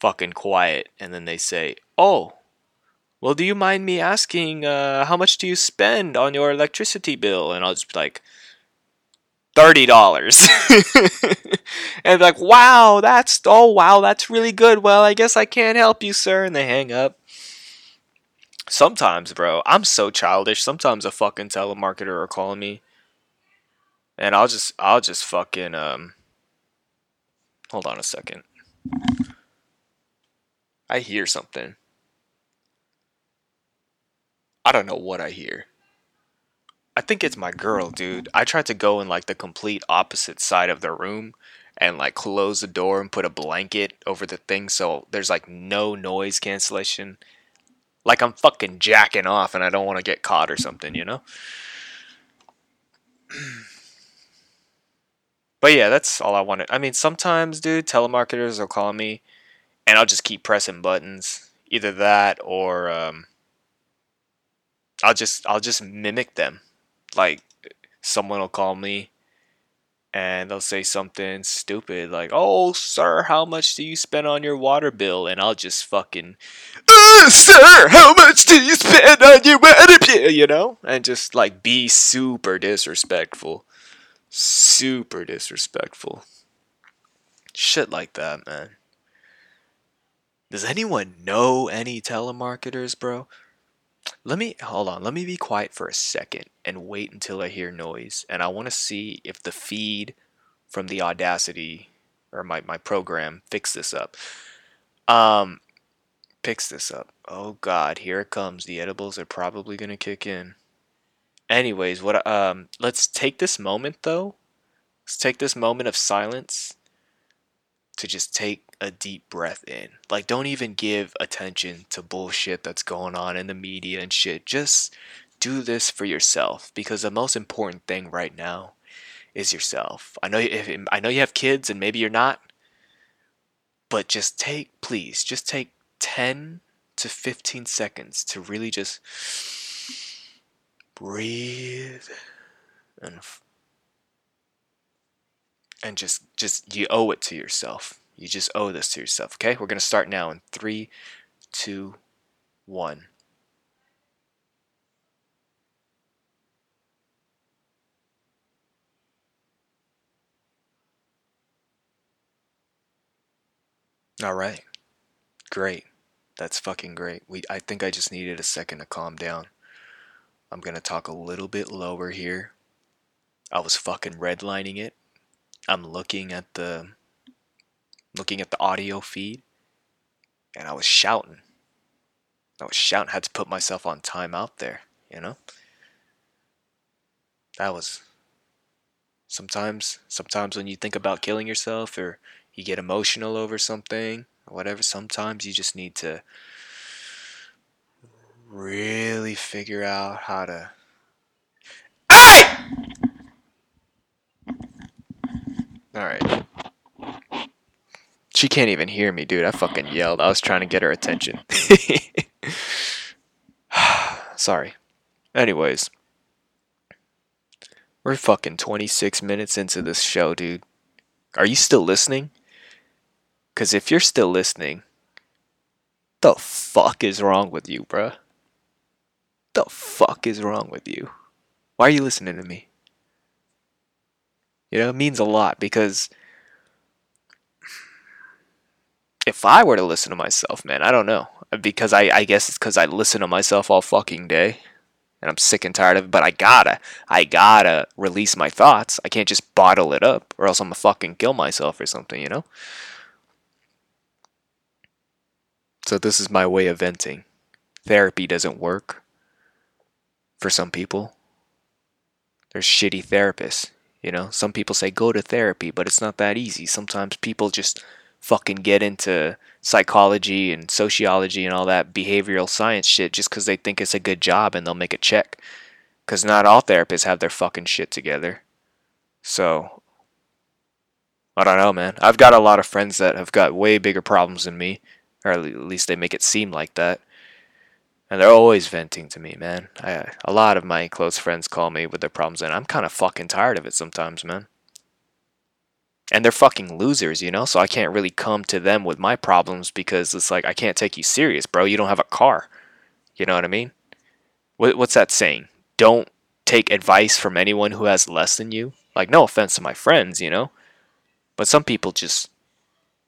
[0.00, 0.90] fucking quiet.
[1.00, 2.34] And then they say, oh,
[3.20, 7.16] well, do you mind me asking, uh, how much do you spend on your electricity
[7.16, 7.52] bill?
[7.52, 8.22] And I'll just be like,
[9.58, 10.46] thirty dollars.
[12.04, 14.78] and like, wow, that's oh wow, that's really good.
[14.78, 16.44] Well, I guess I can't help you, sir.
[16.44, 17.18] And they hang up.
[18.68, 20.62] Sometimes, bro, I'm so childish.
[20.62, 22.82] Sometimes a fucking telemarketer are calling me,
[24.16, 26.14] and I'll just, I'll just fucking um.
[27.70, 28.44] Hold on a second.
[30.88, 31.76] I hear something.
[34.64, 35.66] I don't know what I hear.
[36.98, 38.28] I think it's my girl, dude.
[38.34, 41.32] I tried to go in like the complete opposite side of the room
[41.76, 45.48] and like close the door and put a blanket over the thing so there's like
[45.48, 47.16] no noise cancellation.
[48.04, 51.04] Like I'm fucking jacking off and I don't want to get caught or something, you
[51.04, 51.22] know?
[55.60, 56.66] but yeah, that's all I wanted.
[56.68, 59.22] I mean, sometimes, dude, telemarketers will call me
[59.86, 61.48] and I'll just keep pressing buttons.
[61.68, 63.26] Either that or um,
[65.04, 66.58] I'll just I'll just mimic them
[67.16, 67.42] like
[68.02, 69.10] someone will call me
[70.14, 74.56] and they'll say something stupid like, "Oh, sir, how much do you spend on your
[74.56, 76.36] water bill?" And I'll just fucking,
[76.88, 81.34] uh, "Sir, how much do you spend on your water bill?" You know, and just
[81.34, 83.64] like be super disrespectful,
[84.30, 86.24] super disrespectful.
[87.52, 88.70] Shit like that, man.
[90.50, 93.28] Does anyone know any telemarketers, bro?
[94.24, 95.02] Let me hold on.
[95.02, 98.26] Let me be quiet for a second and wait until I hear noise.
[98.28, 100.14] And I want to see if the feed
[100.68, 101.88] from the Audacity
[102.32, 104.16] or my, my program fix this up.
[105.06, 105.60] Um,
[106.42, 107.12] picks this up.
[107.26, 108.64] Oh God, here it comes.
[108.64, 110.54] The edibles are probably gonna kick in.
[111.48, 114.34] Anyways, what um, let's take this moment though.
[115.04, 116.74] Let's take this moment of silence
[117.98, 119.90] to just take a deep breath in.
[120.10, 124.46] Like, don't even give attention to bullshit that's going on in the media and shit.
[124.46, 124.94] Just
[125.40, 128.72] do this for yourself because the most important thing right now
[129.34, 130.16] is yourself.
[130.22, 132.40] I know if I know you have kids and maybe you're not,
[133.88, 136.60] but just take please, just take 10
[136.96, 139.00] to 15 seconds to really just
[140.94, 142.08] breathe
[143.00, 143.20] and
[145.82, 148.00] and just just you owe it to yourself.
[148.16, 149.34] You just owe this to yourself.
[149.34, 150.90] Okay, we're gonna start now in three,
[151.52, 151.96] two,
[152.66, 153.06] one.
[164.22, 164.62] All right.
[165.50, 165.84] Great.
[166.38, 167.22] That's fucking great.
[167.28, 169.46] We I think I just needed a second to calm down.
[170.50, 172.52] I'm going to talk a little bit lower here.
[173.52, 174.94] I was fucking redlining it.
[175.68, 176.88] I'm looking at the
[178.16, 179.42] looking at the audio feed
[180.56, 181.38] and I was shouting.
[182.60, 184.80] I was shouting, had to put myself on time out there,
[185.12, 185.36] you know?
[187.58, 188.02] That was
[189.28, 192.18] sometimes sometimes when you think about killing yourself or
[192.54, 196.22] you get emotional over something or whatever, sometimes you just need to
[198.48, 200.70] really figure out how to
[205.98, 206.44] Alright.
[208.32, 209.44] She can't even hear me, dude.
[209.44, 210.20] I fucking yelled.
[210.20, 211.40] I was trying to get her attention.
[214.36, 214.74] Sorry.
[215.34, 215.90] Anyways.
[218.04, 220.62] We're fucking 26 minutes into this show, dude.
[221.36, 222.30] Are you still listening?
[223.52, 224.84] Because if you're still listening,
[226.20, 228.14] the fuck is wrong with you, bruh?
[229.54, 231.10] The fuck is wrong with you?
[231.74, 232.67] Why are you listening to me?
[234.70, 236.10] You know, it means a lot because
[239.26, 241.28] if I were to listen to myself, man, I don't know.
[241.60, 244.58] Because I, I guess it's because I listen to myself all fucking day
[245.22, 246.78] and I'm sick and tired of it, but I gotta,
[247.08, 249.00] I gotta release my thoughts.
[249.04, 252.20] I can't just bottle it up or else I'm gonna fucking kill myself or something,
[252.20, 252.44] you know?
[255.86, 257.24] So this is my way of venting.
[257.86, 259.02] Therapy doesn't work
[260.38, 261.14] for some people.
[262.52, 263.70] There's shitty therapists.
[264.02, 266.66] You know, some people say go to therapy, but it's not that easy.
[266.66, 267.84] Sometimes people just
[268.20, 273.56] fucking get into psychology and sociology and all that behavioral science shit just because they
[273.56, 275.40] think it's a good job and they'll make a check.
[276.06, 278.42] Because not all therapists have their fucking shit together.
[279.22, 279.82] So,
[281.36, 281.94] I don't know, man.
[282.00, 284.80] I've got a lot of friends that have got way bigger problems than me,
[285.24, 287.00] or at least they make it seem like that
[288.10, 289.68] and they're always venting to me, man.
[289.82, 292.86] I, a lot of my close friends call me with their problems, and I'm kind
[292.86, 294.46] of fucking tired of it sometimes, man.
[296.10, 297.44] And they're fucking losers, you know.
[297.44, 300.76] So I can't really come to them with my problems because it's like I can't
[300.76, 301.66] take you serious, bro.
[301.66, 302.48] You don't have a car.
[303.14, 303.72] You know what I mean?
[304.56, 305.48] What, what's that saying?
[305.76, 306.08] Don't
[306.46, 308.72] take advice from anyone who has less than you.
[308.96, 310.50] Like, no offense to my friends, you know,
[311.36, 312.30] but some people just,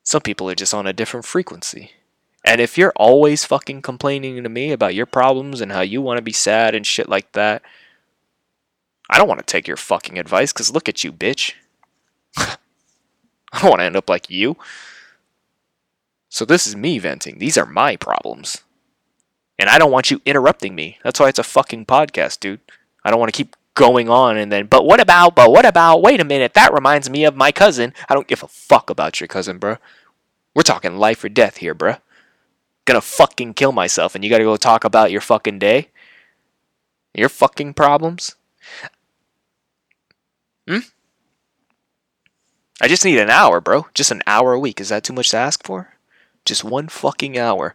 [0.04, 1.92] some people are just on a different frequency.
[2.44, 6.18] And if you're always fucking complaining to me about your problems and how you want
[6.18, 7.62] to be sad and shit like that,
[9.10, 11.52] I don't want to take your fucking advice because look at you, bitch.
[12.36, 12.56] I
[13.60, 14.56] don't want to end up like you.
[16.28, 17.38] So this is me venting.
[17.38, 18.62] These are my problems.
[19.58, 20.98] And I don't want you interrupting me.
[21.02, 22.60] That's why it's a fucking podcast, dude.
[23.04, 26.02] I don't want to keep going on and then, but what about, but what about,
[26.02, 27.92] wait a minute, that reminds me of my cousin.
[28.08, 29.76] I don't give a fuck about your cousin, bro.
[30.54, 31.96] We're talking life or death here, bro
[32.90, 35.88] gonna fucking kill myself and you gotta go talk about your fucking day?
[37.14, 38.36] Your fucking problems?
[40.68, 40.78] Hmm?
[42.80, 43.86] I just need an hour, bro.
[43.94, 44.80] Just an hour a week.
[44.80, 45.94] Is that too much to ask for?
[46.44, 47.74] Just one fucking hour.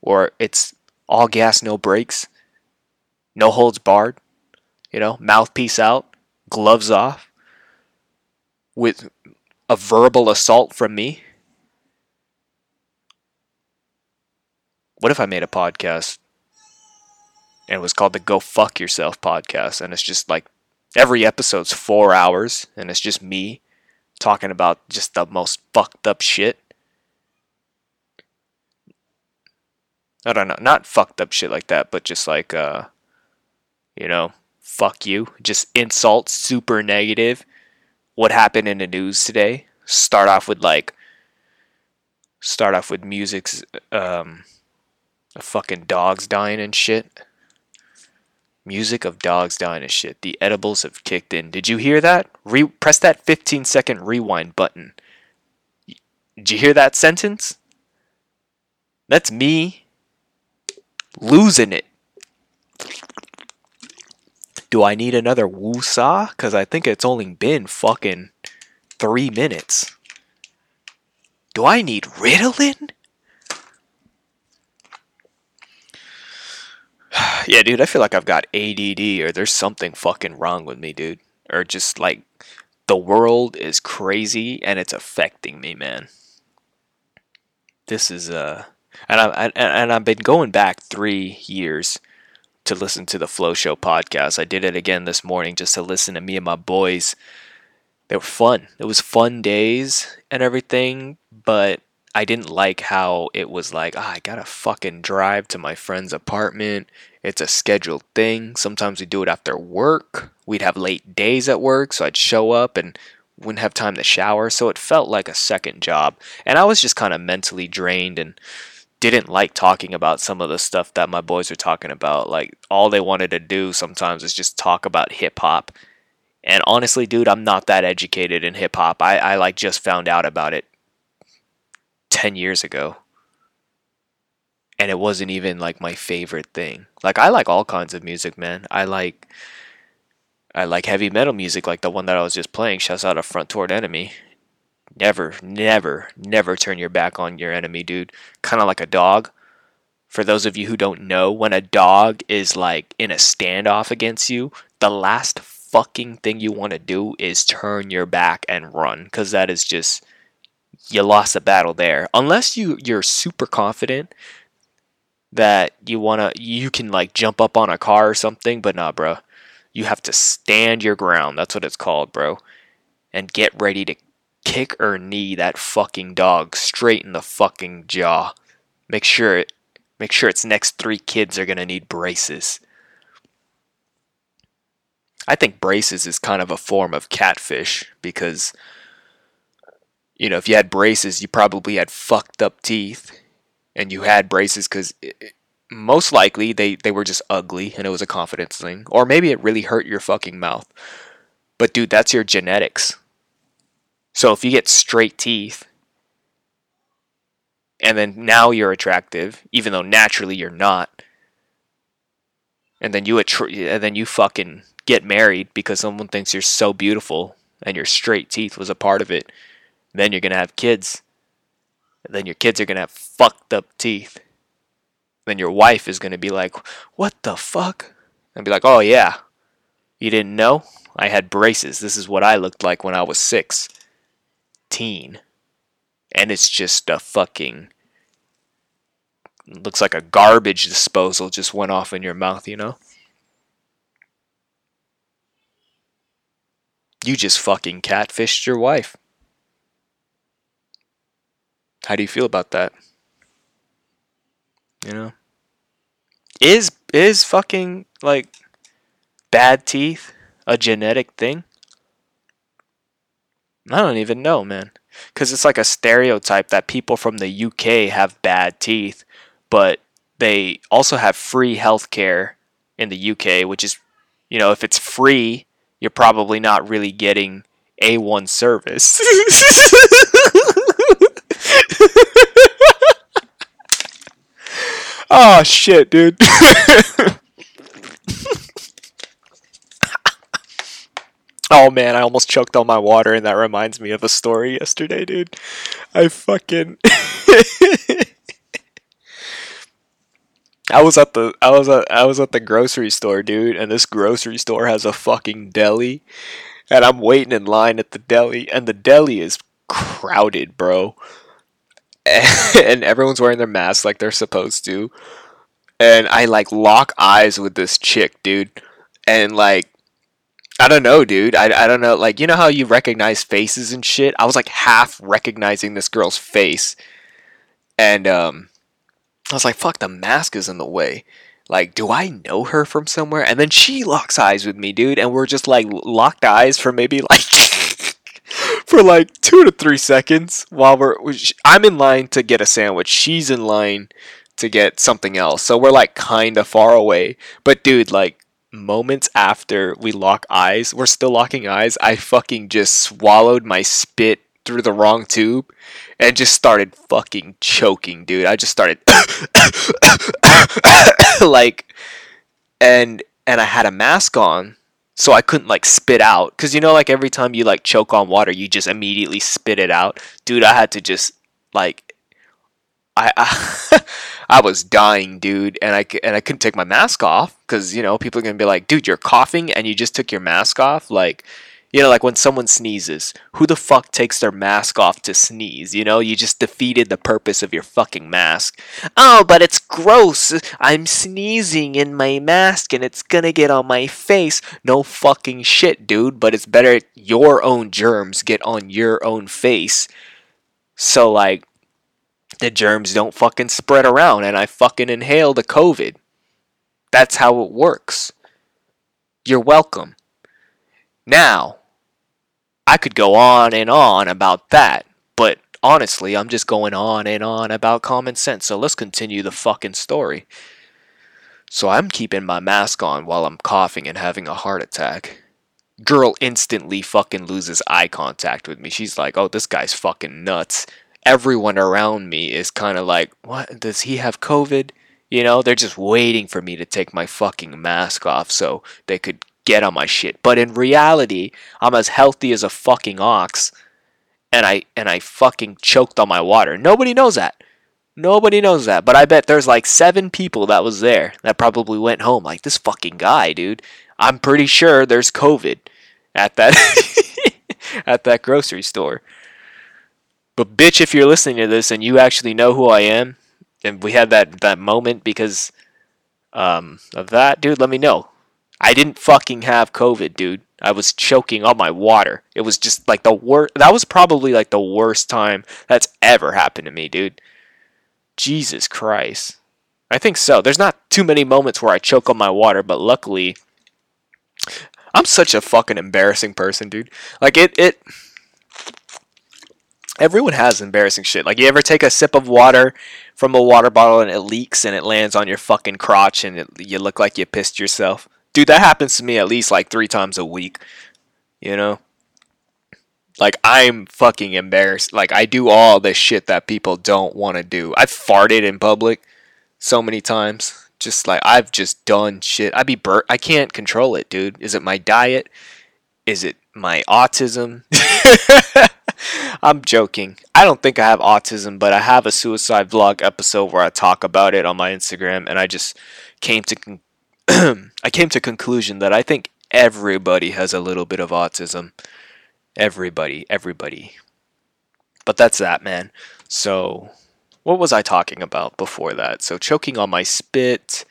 [0.00, 0.74] Or it's
[1.08, 2.28] all gas, no brakes.
[3.34, 4.18] No holds barred.
[4.92, 6.14] You know, mouthpiece out,
[6.48, 7.30] gloves off.
[8.74, 9.08] With
[9.68, 11.22] a verbal assault from me.
[14.98, 16.18] What if I made a podcast
[17.68, 20.46] and it was called the Go Fuck Yourself podcast and it's just like
[20.96, 23.60] every episode's 4 hours and it's just me
[24.18, 26.58] talking about just the most fucked up shit.
[30.24, 32.86] I don't know, not fucked up shit like that, but just like uh
[33.96, 37.44] you know, fuck you, just insults, super negative.
[38.14, 39.66] What happened in the news today?
[39.84, 40.94] Start off with like
[42.40, 44.44] start off with music's um
[45.36, 47.20] the fucking dogs dying and shit.
[48.64, 50.22] Music of dogs dying and shit.
[50.22, 51.50] The edibles have kicked in.
[51.50, 52.30] Did you hear that?
[52.44, 54.94] Re- press that 15 second rewind button.
[56.36, 57.58] Did you hear that sentence?
[59.08, 59.84] That's me
[61.20, 61.84] losing it.
[64.70, 66.28] Do I need another woo-saw?
[66.30, 68.30] Because I think it's only been fucking
[68.98, 69.94] three minutes.
[71.52, 72.90] Do I need Ritalin?
[77.46, 80.92] yeah, dude, I feel like I've got ADD or there's something fucking wrong with me,
[80.92, 81.20] dude.
[81.50, 82.22] Or just like
[82.86, 86.08] the world is crazy and it's affecting me, man.
[87.86, 88.64] This is uh
[89.08, 92.00] and I and I've been going back 3 years
[92.64, 94.38] to listen to the Flow Show podcast.
[94.40, 97.14] I did it again this morning just to listen to me and my boys.
[98.08, 98.68] They were fun.
[98.78, 101.80] It was fun days and everything, but
[102.16, 106.14] I didn't like how it was like, oh, I gotta fucking drive to my friend's
[106.14, 106.88] apartment.
[107.22, 108.56] It's a scheduled thing.
[108.56, 110.32] Sometimes we do it after work.
[110.46, 112.98] We'd have late days at work, so I'd show up and
[113.38, 114.48] wouldn't have time to shower.
[114.48, 116.16] So it felt like a second job.
[116.46, 118.40] And I was just kind of mentally drained and
[118.98, 122.30] didn't like talking about some of the stuff that my boys were talking about.
[122.30, 125.70] Like all they wanted to do sometimes is just talk about hip hop.
[126.42, 129.02] And honestly, dude, I'm not that educated in hip hop.
[129.02, 130.64] I, I like just found out about it
[132.10, 132.96] 10 years ago.
[134.78, 136.86] And it wasn't even like my favorite thing.
[137.02, 138.66] Like I like all kinds of music, man.
[138.70, 139.26] I like
[140.54, 142.78] I like heavy metal music like the one that I was just playing.
[142.78, 144.12] Shouts out a front toward enemy.
[144.98, 148.12] Never, never, never turn your back on your enemy, dude.
[148.40, 149.30] Kind of like a dog.
[150.08, 153.90] For those of you who don't know, when a dog is like in a standoff
[153.90, 158.72] against you, the last fucking thing you want to do is turn your back and
[158.72, 160.04] run because that is just
[160.88, 162.08] you lost the battle there.
[162.14, 164.14] Unless you you're super confident
[165.32, 168.92] that you wanna you can like jump up on a car or something, but nah,
[168.92, 169.18] bro.
[169.72, 171.38] You have to stand your ground.
[171.38, 172.38] That's what it's called, bro.
[173.12, 173.94] And get ready to
[174.44, 178.32] kick or knee that fucking dog straight in the fucking jaw.
[178.88, 179.52] Make sure it
[179.98, 182.60] make sure its next three kids are gonna need braces.
[185.28, 188.52] I think braces is kind of a form of catfish because
[190.16, 193.20] you know, if you had braces, you probably had fucked up teeth,
[193.74, 194.94] and you had braces because
[195.70, 198.84] most likely they, they were just ugly and it was a confidence thing.
[198.90, 200.66] Or maybe it really hurt your fucking mouth.
[201.58, 202.96] But dude, that's your genetics.
[204.14, 205.64] So if you get straight teeth,
[207.82, 211.02] and then now you're attractive, even though naturally you're not,
[212.80, 216.72] and then you attr- and then you fucking get married because someone thinks you're so
[216.72, 219.30] beautiful and your straight teeth was a part of it
[219.98, 221.02] then you're going to have kids.
[222.04, 224.18] And then your kids are going to have fucked up teeth.
[225.24, 226.54] Then your wife is going to be like,
[226.94, 227.94] What the fuck?
[228.34, 229.16] And be like, Oh, yeah.
[229.98, 230.62] You didn't know?
[230.94, 231.80] I had braces.
[231.80, 233.68] This is what I looked like when I was six.
[234.70, 235.20] Teen.
[236.12, 237.68] And it's just a fucking.
[239.48, 242.76] Looks like a garbage disposal just went off in your mouth, you know?
[247.04, 248.96] You just fucking catfished your wife.
[251.86, 252.72] How do you feel about that?
[254.84, 255.12] You know?
[256.40, 258.28] Is is fucking like
[259.30, 260.12] bad teeth
[260.48, 261.44] a genetic thing?
[263.70, 264.72] I don't even know, man.
[265.14, 269.04] Cuz it's like a stereotype that people from the UK have bad teeth,
[269.48, 269.78] but
[270.18, 272.32] they also have free healthcare
[272.76, 273.78] in the UK, which is,
[274.28, 275.46] you know, if it's free,
[275.78, 277.44] you're probably not really getting
[277.80, 279.00] A1 service.
[285.10, 286.16] oh shit, dude.
[291.50, 294.54] oh man, I almost choked on my water, and that reminds me of a story
[294.54, 295.36] yesterday, dude.
[295.94, 296.78] I fucking.
[300.70, 303.70] I was at the I was at I was at the grocery store, dude, and
[303.70, 306.02] this grocery store has a fucking deli,
[306.70, 309.38] and I'm waiting in line at the deli, and the deli is
[309.68, 310.96] crowded, bro.
[312.56, 314.90] and everyone's wearing their masks like they're supposed to.
[315.78, 318.50] And I like lock eyes with this chick, dude.
[319.06, 319.70] And like
[320.58, 321.34] I don't know, dude.
[321.34, 321.96] I, I don't know.
[321.96, 324.14] Like, you know how you recognize faces and shit?
[324.18, 326.76] I was like half recognizing this girl's face.
[327.78, 328.48] And um
[329.30, 331.04] I was like, fuck, the mask is in the way.
[331.48, 333.24] Like, do I know her from somewhere?
[333.26, 336.72] And then she locks eyes with me, dude, and we're just like locked eyes for
[336.72, 337.20] maybe like
[338.76, 340.96] for like two to three seconds while we're.
[341.44, 342.88] I'm in line to get a sandwich.
[342.88, 343.88] She's in line
[344.36, 345.42] to get something else.
[345.42, 347.16] So we're like kind of far away.
[347.42, 348.20] But dude, like
[348.52, 351.78] moments after we lock eyes, we're still locking eyes.
[351.80, 355.50] I fucking just swallowed my spit through the wrong tube
[355.98, 358.26] and just started fucking choking, dude.
[358.26, 358.78] I just started
[361.22, 361.74] like
[362.60, 364.56] and and I had a mask on
[364.96, 366.36] so I couldn't like spit out.
[366.36, 369.58] Because you know like every time you like choke on water you just immediately spit
[369.58, 370.00] it out?
[370.24, 371.12] Dude I had to just
[371.54, 371.94] like
[372.96, 373.80] I I,
[374.30, 377.82] I was dying dude and I and I couldn't take my mask off because you
[377.82, 380.58] know people are gonna be like dude you're coughing and you just took your mask
[380.58, 380.90] off?
[380.90, 381.24] Like
[381.72, 385.74] You know, like when someone sneezes, who the fuck takes their mask off to sneeze?
[385.74, 388.60] You know, you just defeated the purpose of your fucking mask.
[388.96, 390.32] Oh, but it's gross.
[390.60, 394.40] I'm sneezing in my mask and it's gonna get on my face.
[394.64, 399.88] No fucking shit, dude, but it's better your own germs get on your own face.
[400.76, 401.44] So, like,
[402.38, 405.96] the germs don't fucking spread around and I fucking inhale the COVID.
[406.92, 408.12] That's how it works.
[409.26, 409.96] You're welcome.
[411.06, 411.58] Now,
[412.66, 417.22] I could go on and on about that, but honestly, I'm just going on and
[417.22, 418.46] on about common sense.
[418.46, 420.26] So let's continue the fucking story.
[421.48, 425.22] So I'm keeping my mask on while I'm coughing and having a heart attack.
[425.84, 428.68] Girl instantly fucking loses eye contact with me.
[428.68, 430.66] She's like, oh, this guy's fucking nuts.
[431.04, 433.60] Everyone around me is kind of like, what?
[433.60, 434.70] Does he have COVID?
[435.08, 438.98] You know, they're just waiting for me to take my fucking mask off so they
[438.98, 440.22] could get on my shit.
[440.22, 441.30] But in reality,
[441.62, 443.50] I'm as healthy as a fucking ox
[444.30, 446.58] and I and I fucking choked on my water.
[446.58, 447.42] Nobody knows that.
[447.96, 448.84] Nobody knows that.
[448.84, 452.42] But I bet there's like 7 people that was there that probably went home like
[452.42, 453.62] this fucking guy, dude.
[453.98, 455.60] I'm pretty sure there's COVID
[456.14, 456.54] at that
[457.86, 459.00] at that grocery store.
[460.36, 463.16] But bitch, if you're listening to this and you actually know who I am,
[463.64, 465.50] and we had that that moment because
[466.34, 468.10] um, of that, dude, let me know.
[468.60, 470.40] I didn't fucking have COVID, dude.
[470.62, 472.22] I was choking on my water.
[472.34, 473.54] It was just like the worst.
[473.56, 477.20] That was probably like the worst time that's ever happened to me, dude.
[478.16, 479.36] Jesus Christ.
[479.90, 480.40] I think so.
[480.40, 483.36] There's not too many moments where I choke on my water, but luckily,
[484.94, 486.90] I'm such a fucking embarrassing person, dude.
[487.20, 487.80] Like it, it.
[489.98, 491.26] Everyone has embarrassing shit.
[491.26, 492.74] Like you ever take a sip of water
[493.14, 496.38] from a water bottle and it leaks and it lands on your fucking crotch and
[496.38, 498.08] it, you look like you pissed yourself.
[498.36, 500.58] Dude, that happens to me at least like three times a week.
[501.40, 501.78] You know?
[503.18, 504.92] Like, I'm fucking embarrassed.
[504.92, 507.72] Like, I do all this shit that people don't want to do.
[507.78, 509.00] I've farted in public
[509.58, 510.68] so many times.
[510.78, 512.54] Just like, I've just done shit.
[512.54, 513.06] I'd be burnt.
[513.08, 514.36] I can't control it, dude.
[514.38, 515.30] Is it my diet?
[516.04, 517.64] Is it my autism?
[519.42, 520.18] I'm joking.
[520.34, 523.70] I don't think I have autism, but I have a suicide vlog episode where I
[523.70, 525.78] talk about it on my Instagram, and I just
[526.20, 526.80] came to con-
[527.28, 531.72] I came to conclusion that I think everybody has a little bit of autism.
[532.56, 533.96] Everybody, everybody.
[535.04, 535.90] But that's that, man.
[536.28, 536.90] So,
[537.42, 539.22] what was I talking about before that?
[539.22, 540.84] So, choking on my spit.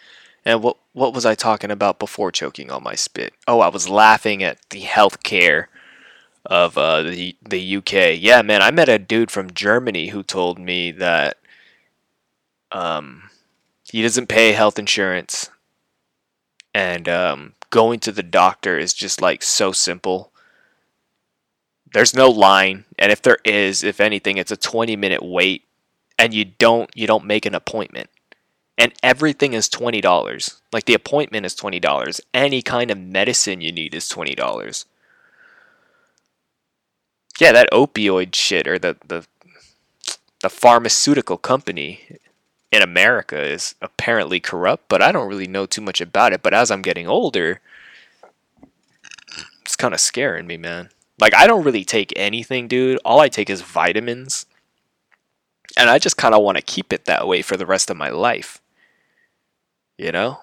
[0.44, 3.34] And what what was I talking about before choking on my spit?
[3.48, 5.68] Oh, I was laughing at the healthcare
[6.46, 8.18] of uh, the the UK.
[8.18, 11.38] Yeah, man, I met a dude from Germany who told me that
[12.72, 13.30] um,
[13.90, 15.50] he doesn't pay health insurance
[16.76, 20.34] and um, going to the doctor is just like so simple.
[21.94, 25.64] There's no line, and if there is, if anything, it's a 20 minute wait,
[26.20, 28.10] and you don't you don't make an appointment,
[28.78, 30.62] and everything is twenty dollars.
[30.74, 32.20] Like the appointment is twenty dollars.
[32.34, 34.86] Any kind of medicine you need is twenty dollars.
[37.40, 39.26] Yeah, that opioid shit or the the
[40.42, 42.02] the pharmaceutical company
[42.76, 46.44] in America is apparently corrupt, but I don't really know too much about it.
[46.44, 47.62] But as I'm getting older,
[49.62, 50.90] it's kind of scaring me, man.
[51.18, 53.00] Like, I don't really take anything, dude.
[53.06, 54.46] All I take is vitamins.
[55.78, 57.96] And I just kind of want to keep it that way for the rest of
[57.96, 58.62] my life.
[59.98, 60.42] You know?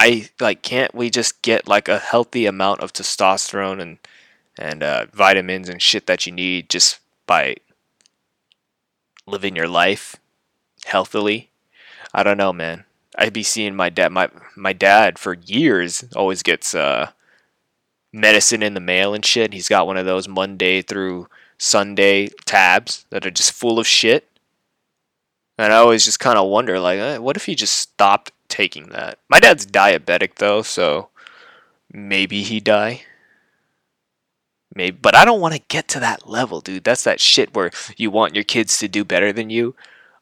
[0.00, 3.98] I, like, can't we just get, like, a healthy amount of testosterone and,
[4.58, 7.56] and uh, vitamins and shit that you need just by
[9.26, 10.16] living your life
[10.86, 11.49] healthily?
[12.12, 12.84] I don't know, man.
[13.16, 14.12] I'd be seeing my dad.
[14.12, 17.10] My my dad for years always gets uh,
[18.12, 19.52] medicine in the mail and shit.
[19.52, 24.26] He's got one of those Monday through Sunday tabs that are just full of shit.
[25.58, 28.88] And I always just kind of wonder, like, eh, what if he just stopped taking
[28.88, 29.18] that?
[29.28, 31.10] My dad's diabetic though, so
[31.92, 33.02] maybe he die.
[34.74, 36.84] Maybe, but I don't want to get to that level, dude.
[36.84, 39.74] That's that shit where you want your kids to do better than you.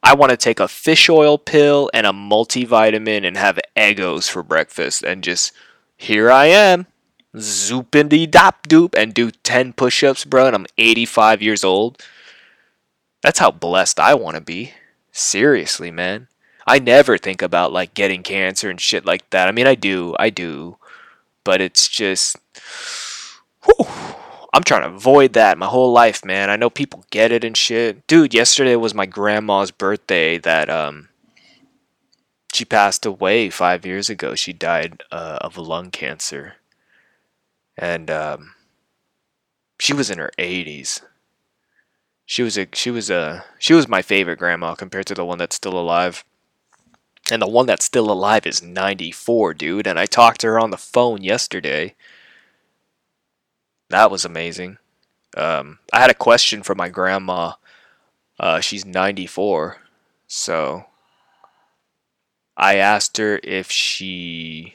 [0.03, 4.43] I want to take a fish oil pill and a multivitamin and have Eggos for
[4.43, 5.53] breakfast and just
[5.97, 6.87] here I am,
[7.35, 12.01] zoopity dop doop, and do 10 push ups, bro, and I'm 85 years old.
[13.23, 14.73] That's how blessed I want to be.
[15.11, 16.29] Seriously, man.
[16.67, 19.49] I never think about like getting cancer and shit like that.
[19.49, 20.77] I mean, I do, I do,
[21.43, 22.37] but it's just.
[23.65, 23.87] Whew,
[24.53, 26.49] I'm trying to avoid that my whole life, man.
[26.49, 28.07] I know people get it and shit.
[28.07, 31.09] Dude, yesterday was my grandma's birthday that um
[32.53, 34.35] she passed away 5 years ago.
[34.35, 36.55] She died uh, of lung cancer.
[37.77, 38.55] And um
[39.79, 41.03] she was in her 80s.
[42.25, 45.39] She was a she was a she was my favorite grandma compared to the one
[45.39, 46.25] that's still alive.
[47.31, 50.71] And the one that's still alive is 94, dude, and I talked to her on
[50.71, 51.95] the phone yesterday.
[53.91, 54.79] That was amazing.
[55.37, 57.55] Um, I had a question for my grandma.
[58.39, 59.79] Uh, she's 94,
[60.27, 60.87] so
[62.57, 64.75] I asked her if she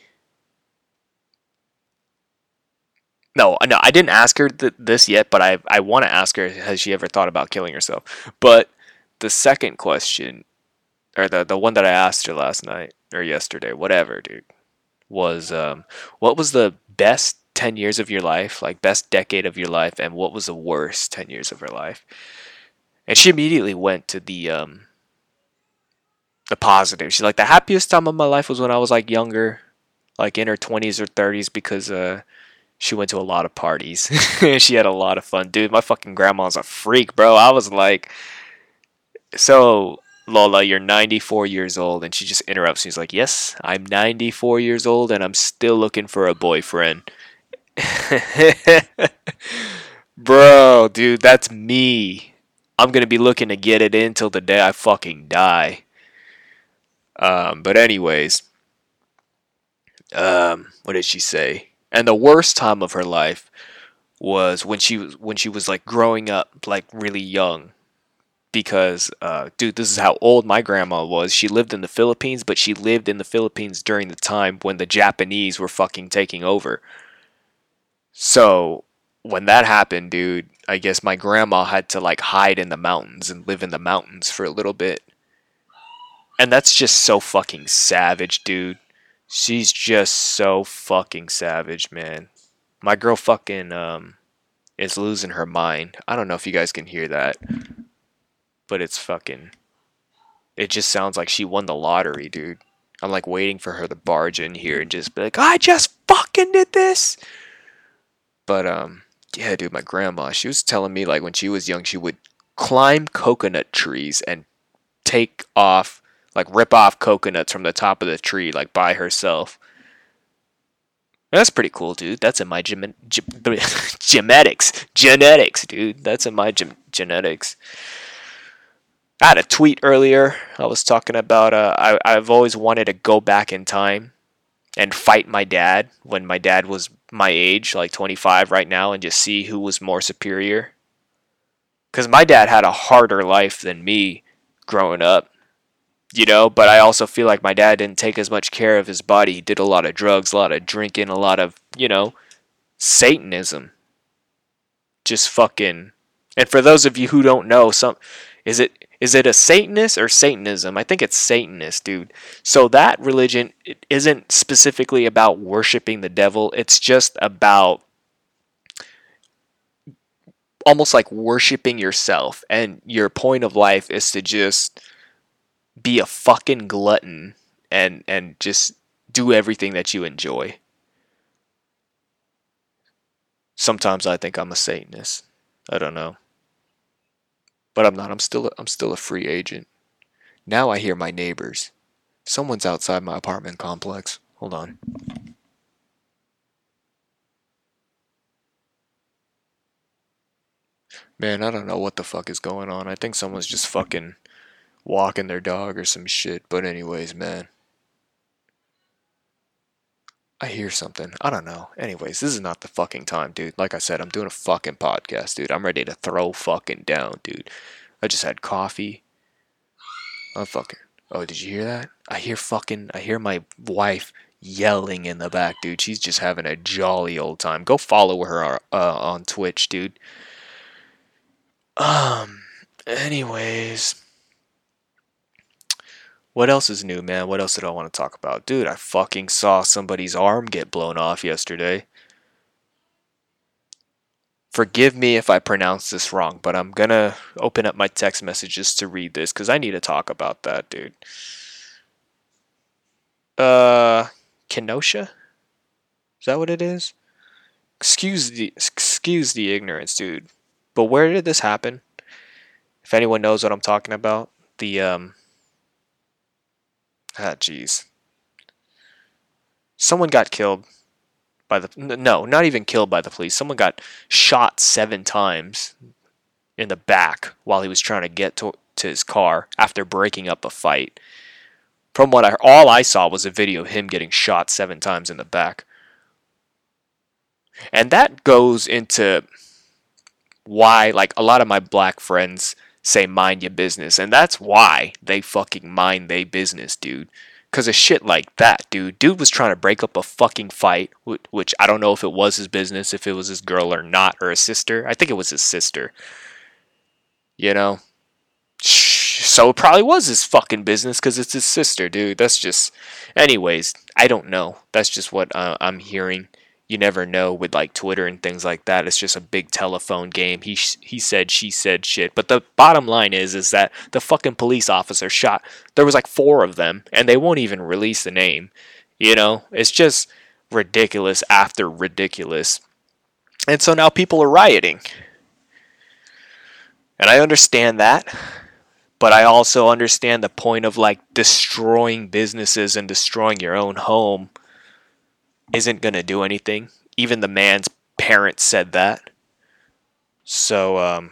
[3.36, 6.38] No, no, I didn't ask her th- this yet, but I I want to ask
[6.38, 8.32] her has she ever thought about killing herself.
[8.40, 8.70] But
[9.20, 10.46] the second question,
[11.18, 14.46] or the the one that I asked her last night or yesterday, whatever, dude,
[15.10, 15.86] was um,
[16.20, 20.00] what was the best ten years of your life, like best decade of your life,
[20.00, 22.06] and what was the worst ten years of her life?
[23.08, 24.82] And she immediately went to the um,
[26.50, 27.14] the positive.
[27.14, 29.62] She's like the happiest time of my life was when I was like younger,
[30.18, 32.22] like in her twenties or thirties, because uh
[32.84, 34.12] she went to a lot of parties.
[34.42, 35.50] And she had a lot of fun.
[35.50, 37.36] Dude, my fucking grandma's a freak, bro.
[37.36, 38.12] I was like,
[39.36, 42.04] so Lola, you're 94 years old.
[42.04, 42.82] And she just interrupts.
[42.82, 47.10] She's like, yes, I'm 94 years old and I'm still looking for a boyfriend.
[50.18, 52.34] bro, dude, that's me.
[52.78, 55.84] I'm going to be looking to get it in till the day I fucking die.
[57.18, 58.44] Um, but anyways,
[60.14, 61.70] um, what did she say?
[61.92, 63.52] And the worst time of her life
[64.20, 67.72] was when she was when she was like growing up, like really young.
[68.52, 71.34] Because, uh, dude, this is how old my grandma was.
[71.34, 74.78] She lived in the Philippines, but she lived in the Philippines during the time when
[74.78, 76.80] the Japanese were fucking taking over.
[78.14, 78.86] So
[79.24, 83.30] when that happened, dude, I guess my grandma had to like hide in the mountains
[83.30, 85.02] and live in the mountains for a little bit.
[86.40, 88.78] And that's just so fucking savage, dude.
[89.28, 92.30] She's just so fucking savage, man.
[92.82, 94.16] My girl fucking um
[94.78, 95.98] is losing her mind.
[96.08, 97.38] I don't know if you guys can hear that.
[98.68, 99.52] But it's fucking
[100.56, 102.60] it just sounds like she won the lottery, dude.
[103.02, 105.94] I'm like waiting for her to barge in here and just be like, I just
[106.08, 107.18] fucking did this.
[108.46, 109.04] But um
[109.36, 112.18] yeah, dude, my grandma, she was telling me like when she was young she would
[112.56, 114.46] climb coconut trees and
[115.04, 116.02] take off
[116.36, 119.60] like rip off coconuts from the top of the tree like by herself.
[121.32, 122.20] That's pretty cool, dude.
[122.20, 122.94] That's in my gem-
[124.00, 124.86] genetics.
[124.94, 126.04] Genetics, dude.
[126.04, 127.56] That's in my gem- genetics.
[129.22, 130.36] I had a tweet earlier.
[130.60, 134.12] I was talking about uh, I, I've always wanted to go back in time
[134.78, 139.02] and fight my dad when my dad was my age, like 25 right now, and
[139.02, 140.74] just see who was more superior.
[141.92, 144.24] Because my dad had a harder life than me
[144.66, 145.30] growing up
[146.14, 148.86] you know, but I also feel like my dad didn't take as much care of
[148.86, 149.34] his body.
[149.34, 152.14] He did a lot of drugs, a lot of drinking, a lot of, you know,
[152.78, 153.72] Satanism.
[155.04, 155.92] Just fucking
[156.38, 157.98] and for those of you who don't know, some
[158.46, 158.72] is it
[159.04, 160.78] is it a Satanist or Satanism?
[160.78, 162.14] I think it's Satanist, dude.
[162.42, 163.52] So that religion
[163.90, 166.54] isn't specifically about worshiping the devil.
[166.56, 167.82] It's just about
[170.66, 174.80] almost like worshiping yourself and your point of life is to just
[175.82, 177.36] be a fucking glutton
[177.70, 178.72] and and just
[179.12, 180.60] do everything that you enjoy.
[183.56, 185.26] Sometimes I think I'm a Satanist.
[185.70, 186.16] I don't know.
[187.74, 188.12] But I'm not.
[188.12, 189.68] I'm still a, I'm still a free agent.
[190.46, 191.72] Now I hear my neighbors.
[192.26, 194.20] Someone's outside my apartment complex.
[194.36, 194.78] Hold on.
[201.18, 202.88] Man, I don't know what the fuck is going on.
[202.88, 204.16] I think someone's just fucking
[204.84, 206.44] walking their dog or some shit.
[206.50, 207.48] But anyways, man.
[210.44, 211.14] I hear something.
[211.22, 211.70] I don't know.
[211.78, 213.58] Anyways, this is not the fucking time, dude.
[213.58, 215.54] Like I said, I'm doing a fucking podcast, dude.
[215.54, 217.50] I'm ready to throw fucking down, dude.
[218.02, 219.04] I just had coffee.
[220.36, 220.80] I'm fucking.
[221.10, 221.90] Oh, did you hear that?
[222.10, 222.90] I hear fucking.
[222.94, 225.80] I hear my wife yelling in the back, dude.
[225.80, 227.64] She's just having a jolly old time.
[227.64, 229.98] Go follow her uh, on Twitch, dude.
[231.78, 232.44] Um.
[232.86, 234.03] Anyways.
[236.34, 237.28] What else is new, man?
[237.28, 238.46] What else did I want to talk about?
[238.46, 241.86] Dude, I fucking saw somebody's arm get blown off yesterday.
[244.52, 248.76] Forgive me if I pronounce this wrong, but I'm gonna open up my text messages
[248.76, 250.94] to read this because I need to talk about that, dude.
[253.38, 254.08] Uh,
[254.50, 255.10] Kenosha?
[256.20, 256.94] Is that what it is?
[257.80, 260.28] Excuse the excuse the ignorance, dude.
[260.76, 261.82] But where did this happen?
[262.84, 264.30] If anyone knows what I'm talking about,
[264.60, 265.16] the um
[267.18, 267.86] Ah, jeez.
[269.78, 270.66] Someone got killed
[271.48, 273.36] by the no, not even killed by the police.
[273.36, 275.76] Someone got shot seven times
[276.58, 280.28] in the back while he was trying to get to, to his car after breaking
[280.28, 281.00] up a fight.
[281.94, 285.10] From what I all I saw was a video of him getting shot seven times
[285.10, 285.66] in the back.
[287.72, 289.24] And that goes into
[290.46, 294.94] why like a lot of my black friends say mind your business and that's why
[295.02, 297.10] they fucking mind they business, dude.
[297.52, 298.98] Cause of shit like that, dude.
[298.98, 300.92] Dude was trying to break up a fucking fight,
[301.30, 303.84] which I don't know if it was his business, if it was his girl or
[303.84, 304.88] not, or his sister.
[304.88, 305.94] I think it was his sister.
[307.38, 307.80] You know?
[308.60, 312.18] So it probably was his fucking business because it's his sister, dude.
[312.18, 312.74] That's just.
[313.16, 314.58] Anyways, I don't know.
[314.72, 316.30] That's just what uh, I'm hearing
[316.74, 318.86] you never know with like Twitter and things like that.
[318.86, 320.42] It's just a big telephone game.
[320.42, 322.14] He he said, she said shit.
[322.16, 325.42] But the bottom line is is that the fucking police officer shot.
[325.76, 328.52] There was like four of them, and they won't even release the name.
[329.00, 330.10] You know, it's just
[330.52, 332.60] ridiculous after ridiculous.
[333.48, 334.82] And so now people are rioting.
[337.00, 338.14] And I understand that.
[339.00, 344.30] But I also understand the point of like destroying businesses and destroying your own home
[345.54, 346.70] isn't going to do anything.
[346.98, 349.10] Even the man's parents said that.
[350.24, 351.12] So, um,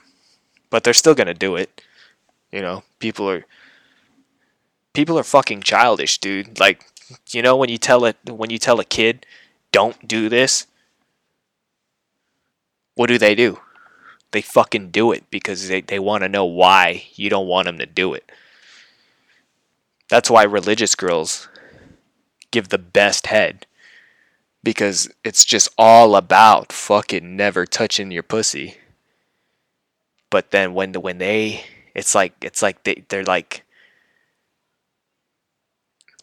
[0.69, 1.81] but they're still going to do it.
[2.51, 3.45] You know, people are
[4.93, 6.59] people are fucking childish, dude.
[6.59, 6.85] Like,
[7.31, 9.25] you know when you tell it when you tell a kid,
[9.71, 10.67] "Don't do this."
[12.95, 13.59] What do they do?
[14.31, 17.77] They fucking do it because they, they want to know why you don't want them
[17.77, 18.29] to do it.
[20.09, 21.47] That's why religious girls
[22.51, 23.65] give the best head
[24.63, 28.75] because it's just all about fucking never touching your pussy.
[30.29, 33.65] But then when the, when they it's like it's like they they're like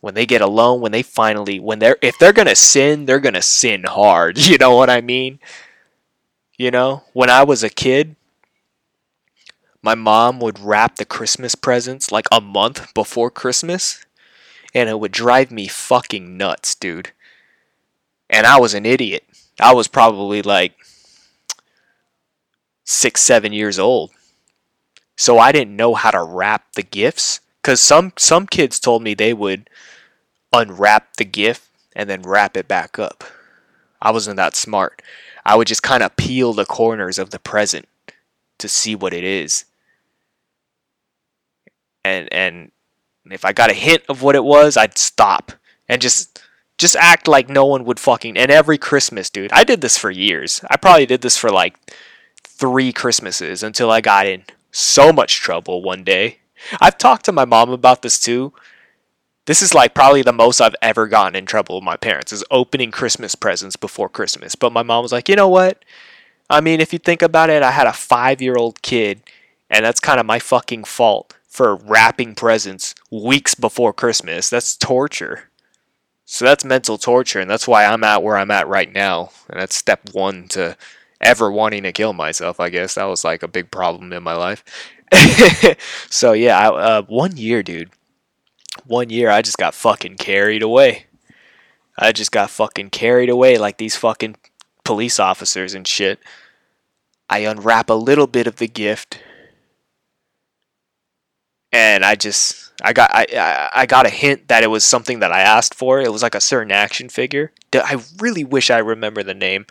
[0.01, 3.43] when they get alone, when they finally when they're if they're to sin, they're to
[3.43, 4.39] sin hard.
[4.49, 5.41] You know what I mean?
[6.57, 8.17] You know, when I was a kid,
[9.83, 14.05] my mom would wrap the Christmas presents like a month before Christmas,
[14.75, 17.13] and it would drive me fucking nuts, dude
[18.31, 19.25] and I was an idiot.
[19.61, 20.75] I was probably like
[22.85, 24.11] six, seven years old.
[25.17, 27.41] So I didn't know how to wrap the gifts.
[27.63, 29.69] Cause some some kids told me they would
[30.53, 33.25] unwrap the gift and then wrap it back up.
[34.01, 35.03] I wasn't that smart.
[35.45, 37.87] I would just kind of peel the corners of the present
[38.59, 39.65] to see what it is.
[42.05, 42.71] And and
[43.31, 45.53] if I got a hint of what it was, I'd stop
[45.89, 46.43] and just
[46.79, 48.37] just act like no one would fucking.
[48.37, 50.63] And every Christmas, dude, I did this for years.
[50.71, 51.77] I probably did this for like
[52.43, 56.39] three Christmases until I got in so much trouble one day.
[56.81, 58.53] I've talked to my mom about this too.
[59.47, 62.45] This is like probably the most I've ever gotten in trouble with my parents is
[62.51, 64.55] opening Christmas presents before Christmas.
[64.55, 65.85] But my mom was like, you know what?
[66.51, 69.23] I mean, if you think about it, I had a five year old kid,
[69.71, 74.51] and that's kind of my fucking fault for wrapping presents weeks before Christmas.
[74.51, 75.48] That's torture.
[76.31, 79.31] So that's mental torture, and that's why I'm at where I'm at right now.
[79.49, 80.77] And that's step one to
[81.23, 82.97] ever wanting to kill myself, I guess.
[82.97, 84.63] That was like a big problem in my life.
[86.11, 87.89] so yeah, I, uh, one year, dude.
[88.85, 91.07] One year, I just got fucking carried away.
[91.97, 94.37] I just got fucking carried away like these fucking
[94.85, 96.21] police officers and shit.
[97.31, 99.19] I unwrap a little bit of the gift,
[101.73, 105.33] and I just I got I I got a hint that it was something that
[105.33, 106.01] I asked for.
[106.01, 107.53] It was like a certain action figure.
[107.75, 109.67] I really wish I remember the name.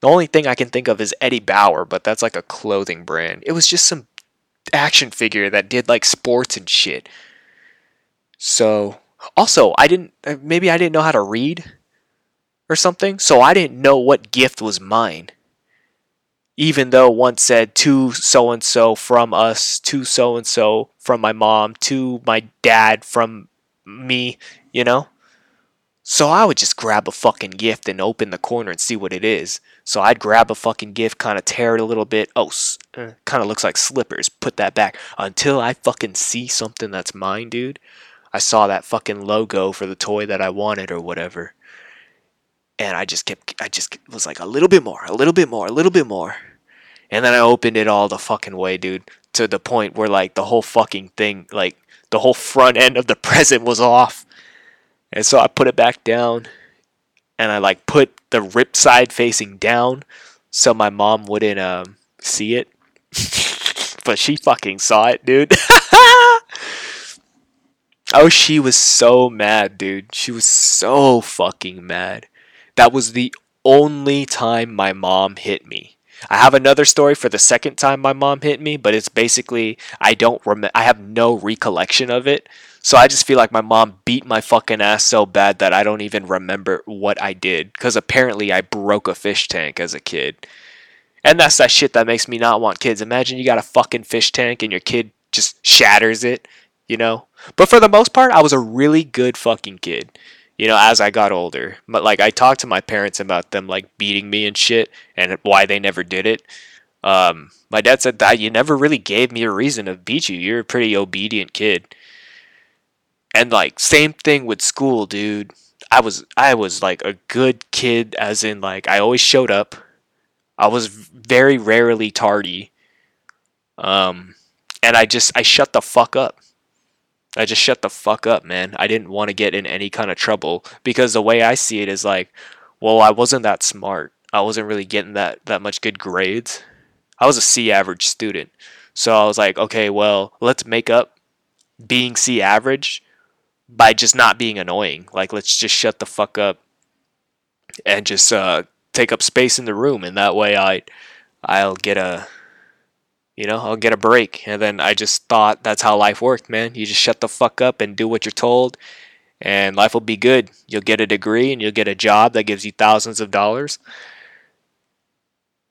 [0.00, 3.04] The only thing I can think of is Eddie Bauer, but that's like a clothing
[3.04, 3.44] brand.
[3.46, 4.08] It was just some
[4.72, 7.08] action figure that did like sports and shit.
[8.36, 8.98] So,
[9.36, 11.64] also, I didn't uh, maybe I didn't know how to read
[12.68, 15.28] or something, so I didn't know what gift was mine
[16.56, 21.20] even though one said to so and so from us, to so and so from
[21.20, 23.48] my mom, to my dad from
[23.84, 24.38] me,
[24.72, 25.08] you know?
[26.04, 29.12] So I would just grab a fucking gift and open the corner and see what
[29.12, 29.60] it is.
[29.84, 32.30] So I'd grab a fucking gift, kind of tear it a little bit.
[32.34, 32.50] Oh,
[32.96, 34.28] uh, kind of looks like slippers.
[34.28, 37.78] Put that back until I fucking see something that's mine, dude.
[38.32, 41.54] I saw that fucking logo for the toy that I wanted or whatever
[42.78, 45.48] and I just kept I just was like a little bit more, a little bit
[45.48, 46.36] more, a little bit more.
[47.10, 50.34] And then I opened it all the fucking way, dude, to the point where like
[50.34, 51.76] the whole fucking thing, like
[52.10, 54.26] the whole front end of the present was off.
[55.12, 56.48] And so I put it back down
[57.38, 60.04] and I like put the rip side facing down
[60.50, 62.68] so my mom wouldn't um, see it.
[64.04, 65.52] but she fucking saw it, dude.
[68.14, 70.14] oh, she was so mad, dude.
[70.14, 72.26] She was so fucking mad
[72.76, 75.98] That was the only time my mom hit me.
[76.30, 79.78] I have another story for the second time my mom hit me, but it's basically
[80.00, 82.48] I don't rem- I have no recollection of it.
[82.80, 85.82] So I just feel like my mom beat my fucking ass so bad that I
[85.82, 90.00] don't even remember what I did cuz apparently I broke a fish tank as a
[90.00, 90.46] kid.
[91.24, 93.00] And that's that shit that makes me not want kids.
[93.00, 96.48] Imagine you got a fucking fish tank and your kid just shatters it,
[96.88, 97.26] you know?
[97.56, 100.18] But for the most part, I was a really good fucking kid
[100.58, 101.78] you know, as I got older.
[101.88, 105.38] But like I talked to my parents about them like beating me and shit and
[105.42, 106.42] why they never did it.
[107.04, 110.38] Um, my dad said that you never really gave me a reason to beat you.
[110.38, 111.94] You're a pretty obedient kid.
[113.34, 115.52] And like same thing with school, dude.
[115.90, 119.74] I was I was like a good kid as in like I always showed up.
[120.58, 122.70] I was very rarely tardy.
[123.78, 124.34] Um
[124.82, 126.38] and I just I shut the fuck up.
[127.36, 128.74] I just shut the fuck up, man.
[128.78, 131.80] I didn't want to get in any kind of trouble because the way I see
[131.80, 132.32] it is like,
[132.80, 134.12] well, I wasn't that smart.
[134.32, 136.62] I wasn't really getting that that much good grades.
[137.18, 138.50] I was a C average student.
[138.94, 141.18] So I was like, okay, well, let's make up
[141.86, 143.02] being C average
[143.68, 145.08] by just not being annoying.
[145.12, 146.58] Like let's just shut the fuck up
[147.86, 150.82] and just uh, take up space in the room and that way I
[151.44, 152.26] I'll get a
[153.36, 154.46] you know, I'll get a break.
[154.46, 156.74] And then I just thought that's how life worked, man.
[156.74, 158.76] You just shut the fuck up and do what you're told,
[159.40, 160.50] and life will be good.
[160.68, 163.78] You'll get a degree and you'll get a job that gives you thousands of dollars.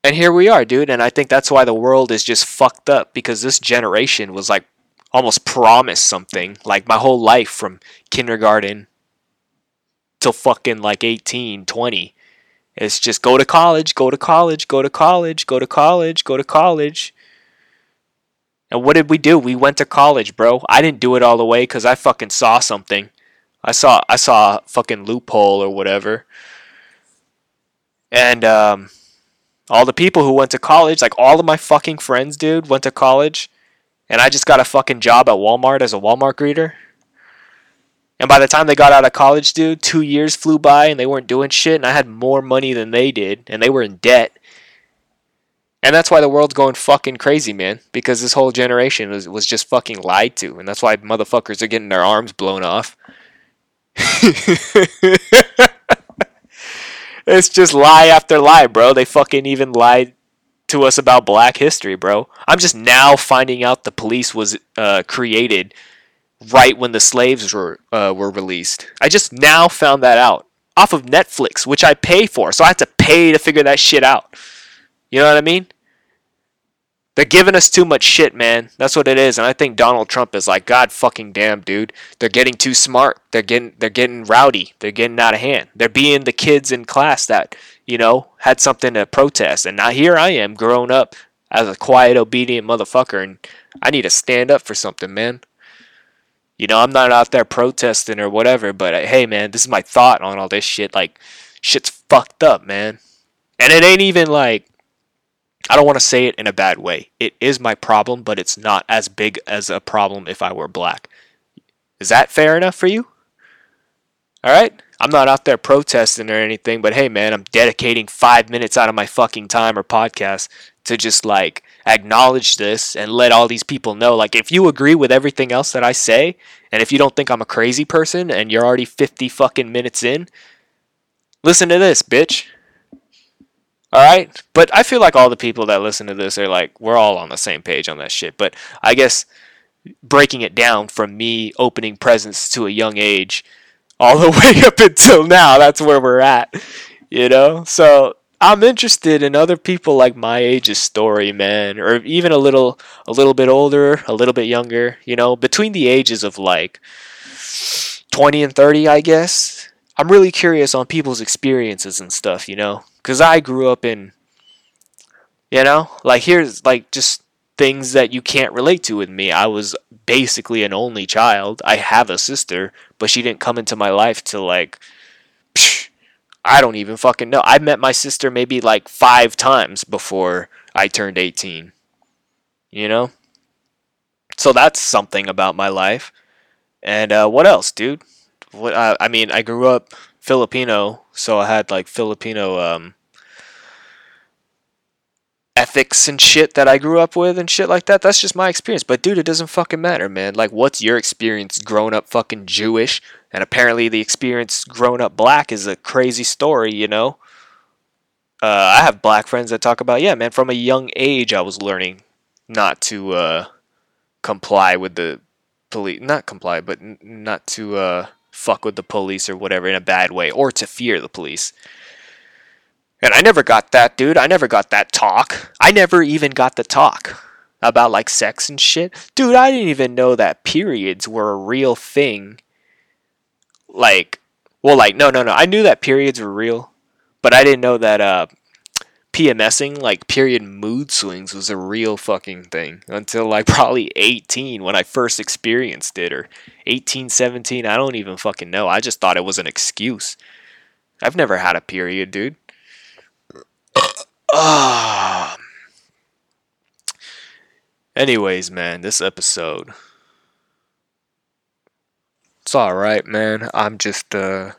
[0.04, 0.90] And here we are, dude.
[0.90, 4.50] And I think that's why the world is just fucked up because this generation was
[4.50, 4.64] like
[5.12, 6.58] almost promised something.
[6.64, 7.78] Like my whole life from
[8.10, 8.88] kindergarten
[10.18, 12.14] till fucking like 18, 20.
[12.76, 16.36] It's just go to college, go to college, go to college, go to college, go
[16.36, 17.14] to college.
[18.72, 19.38] And what did we do?
[19.38, 20.62] We went to college, bro.
[20.66, 23.10] I didn't do it all the way because I fucking saw something.
[23.62, 26.24] I saw I saw a fucking loophole or whatever.
[28.10, 28.88] And um,
[29.68, 32.82] all the people who went to college, like all of my fucking friends, dude, went
[32.84, 33.50] to college.
[34.08, 36.72] And I just got a fucking job at Walmart as a Walmart greeter.
[38.18, 40.98] And by the time they got out of college, dude, two years flew by and
[40.98, 41.74] they weren't doing shit.
[41.74, 43.44] And I had more money than they did.
[43.48, 44.38] And they were in debt.
[45.82, 47.80] And that's why the world's going fucking crazy, man.
[47.90, 50.58] Because this whole generation was, was just fucking lied to.
[50.58, 52.96] And that's why motherfuckers are getting their arms blown off.
[57.26, 58.94] it's just lie after lie, bro.
[58.94, 60.14] They fucking even lied
[60.68, 62.28] to us about black history, bro.
[62.46, 65.74] I'm just now finding out the police was uh, created
[66.50, 68.90] right when the slaves were uh, were released.
[69.00, 72.52] I just now found that out off of Netflix, which I pay for.
[72.52, 74.34] So I had to pay to figure that shit out.
[75.12, 75.66] You know what I mean?
[77.14, 78.70] They're giving us too much shit, man.
[78.78, 79.36] That's what it is.
[79.36, 81.92] And I think Donald Trump is like, God fucking damn, dude.
[82.18, 83.20] They're getting too smart.
[83.30, 84.72] They're getting they're getting rowdy.
[84.78, 85.68] They're getting out of hand.
[85.76, 87.54] They're being the kids in class that,
[87.86, 89.66] you know, had something to protest.
[89.66, 91.14] And now here I am grown up
[91.50, 93.38] as a quiet, obedient motherfucker and
[93.82, 95.42] I need to stand up for something, man.
[96.56, 99.68] You know, I'm not out there protesting or whatever, but uh, hey man, this is
[99.68, 100.94] my thought on all this shit.
[100.94, 101.20] Like
[101.60, 103.00] shit's fucked up, man.
[103.58, 104.66] And it ain't even like
[105.70, 107.10] I don't want to say it in a bad way.
[107.20, 110.68] It is my problem, but it's not as big as a problem if I were
[110.68, 111.08] black.
[112.00, 113.06] Is that fair enough for you?
[114.44, 114.80] All right?
[115.00, 118.88] I'm not out there protesting or anything, but hey, man, I'm dedicating five minutes out
[118.88, 120.48] of my fucking time or podcast
[120.84, 124.16] to just like acknowledge this and let all these people know.
[124.16, 126.36] Like, if you agree with everything else that I say,
[126.70, 130.02] and if you don't think I'm a crazy person and you're already 50 fucking minutes
[130.02, 130.28] in,
[131.42, 132.46] listen to this, bitch.
[133.92, 134.42] All right.
[134.54, 137.18] But I feel like all the people that listen to this are like, we're all
[137.18, 138.36] on the same page on that shit.
[138.36, 139.26] But I guess
[140.02, 143.44] breaking it down from me opening presents to a young age
[143.98, 146.54] all the way up until now, that's where we're at.
[147.10, 147.64] You know?
[147.64, 152.78] So I'm interested in other people like my age's story, man, or even a little
[153.06, 156.80] a little bit older, a little bit younger, you know, between the ages of like
[158.10, 159.71] 20 and 30, I guess.
[159.96, 164.12] I'm really curious on people's experiences and stuff, you know because I grew up in,
[165.50, 167.22] you know, like here's like just
[167.58, 169.32] things that you can't relate to with me.
[169.32, 169.74] I was
[170.06, 171.60] basically an only child.
[171.64, 174.78] I have a sister, but she didn't come into my life till like,
[175.54, 175.90] psh,
[176.44, 177.42] I don't even fucking know.
[177.44, 181.72] I met my sister maybe like five times before I turned 18.
[182.70, 183.10] You know?
[184.38, 186.12] So that's something about my life.
[186.82, 188.02] And uh, what else, dude?
[188.52, 192.94] What uh, I mean, I grew up Filipino, so I had like Filipino um,
[195.56, 198.02] ethics and shit that I grew up with and shit like that.
[198.02, 198.82] That's just my experience.
[198.82, 200.34] But dude, it doesn't fucking matter, man.
[200.34, 203.00] Like, what's your experience growing up fucking Jewish?
[203.32, 207.16] And apparently, the experience growing up black is a crazy story, you know?
[208.42, 211.42] Uh, I have black friends that talk about, yeah, man, from a young age, I
[211.42, 212.02] was learning
[212.48, 213.44] not to uh,
[214.22, 215.20] comply with the
[215.70, 216.00] police.
[216.00, 219.80] Not comply, but n- not to uh, fuck with the police or whatever in a
[219.80, 221.52] bad way, or to fear the police.
[223.00, 224.16] And I never got that, dude.
[224.16, 225.52] I never got that talk.
[225.60, 227.22] I never even got the talk
[227.60, 228.92] about like sex and shit.
[229.14, 232.40] Dude, I didn't even know that periods were a real thing.
[233.68, 234.20] Like,
[234.62, 235.32] well, like, no, no, no.
[235.32, 236.72] I knew that periods were real,
[237.20, 238.26] but I didn't know that uh,
[239.12, 244.74] PMSing, like period mood swings, was a real fucking thing until like probably 18 when
[244.74, 246.28] I first experienced it, or
[246.66, 247.66] 18, 17.
[247.66, 248.68] I don't even fucking know.
[248.68, 250.16] I just thought it was an excuse.
[251.02, 252.36] I've never had a period, dude.
[254.32, 255.36] Ah.
[257.96, 259.70] Anyways, man, this episode.
[262.40, 263.50] It's alright, man.
[263.52, 264.52] I'm just uh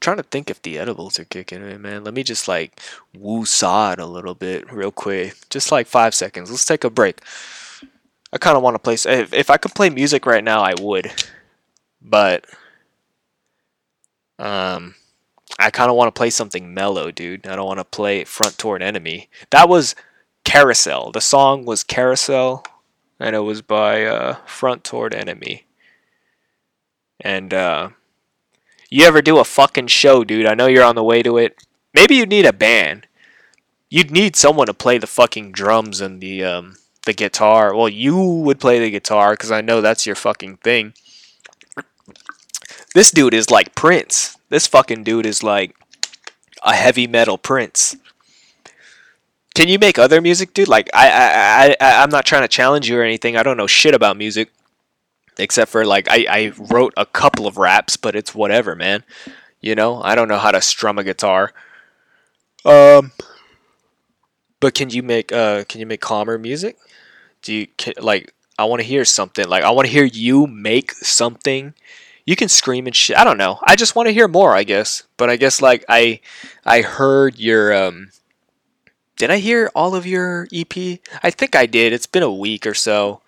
[0.00, 2.04] trying to think if the edibles are kicking in, man.
[2.04, 2.80] Let me just like
[3.14, 5.36] woo saw it a little bit real quick.
[5.50, 6.50] Just like five seconds.
[6.50, 7.20] Let's take a break.
[8.32, 8.94] I kind of want to play.
[8.94, 11.12] If, if I could play music right now, I would.
[12.02, 12.44] But
[14.38, 14.94] um,
[15.58, 17.46] I kind of want to play something mellow, dude.
[17.46, 19.28] I don't want to play Front Toward Enemy.
[19.50, 19.94] That was
[20.44, 21.12] Carousel.
[21.12, 22.64] The song was Carousel,
[23.20, 25.66] and it was by uh, Front Toward Enemy.
[27.20, 27.90] And uh,
[28.94, 30.46] you ever do a fucking show, dude?
[30.46, 31.66] I know you're on the way to it.
[31.92, 33.08] Maybe you need a band.
[33.90, 37.74] You'd need someone to play the fucking drums and the um, the guitar.
[37.74, 40.94] Well, you would play the guitar because I know that's your fucking thing.
[42.94, 44.38] This dude is like Prince.
[44.48, 45.74] This fucking dude is like
[46.62, 47.96] a heavy metal Prince.
[49.56, 50.68] Can you make other music, dude?
[50.68, 53.36] Like I, I, I, I'm not trying to challenge you or anything.
[53.36, 54.52] I don't know shit about music,
[55.38, 59.04] except for like I, I wrote a couple of raps, but it's whatever, man.
[59.60, 61.52] You know, I don't know how to strum a guitar.
[62.64, 63.12] Um,
[64.60, 66.76] but can you make uh, can you make calmer music?
[67.42, 68.32] Do you can, like?
[68.56, 69.48] I want to hear something.
[69.48, 71.74] Like I want to hear you make something
[72.26, 73.16] you can scream and shit.
[73.16, 73.58] I don't know.
[73.64, 75.02] I just want to hear more, I guess.
[75.16, 76.20] But I guess like I
[76.64, 78.10] I heard your um
[79.16, 80.72] did I hear all of your EP?
[81.22, 81.92] I think I did.
[81.92, 83.20] It's been a week or so.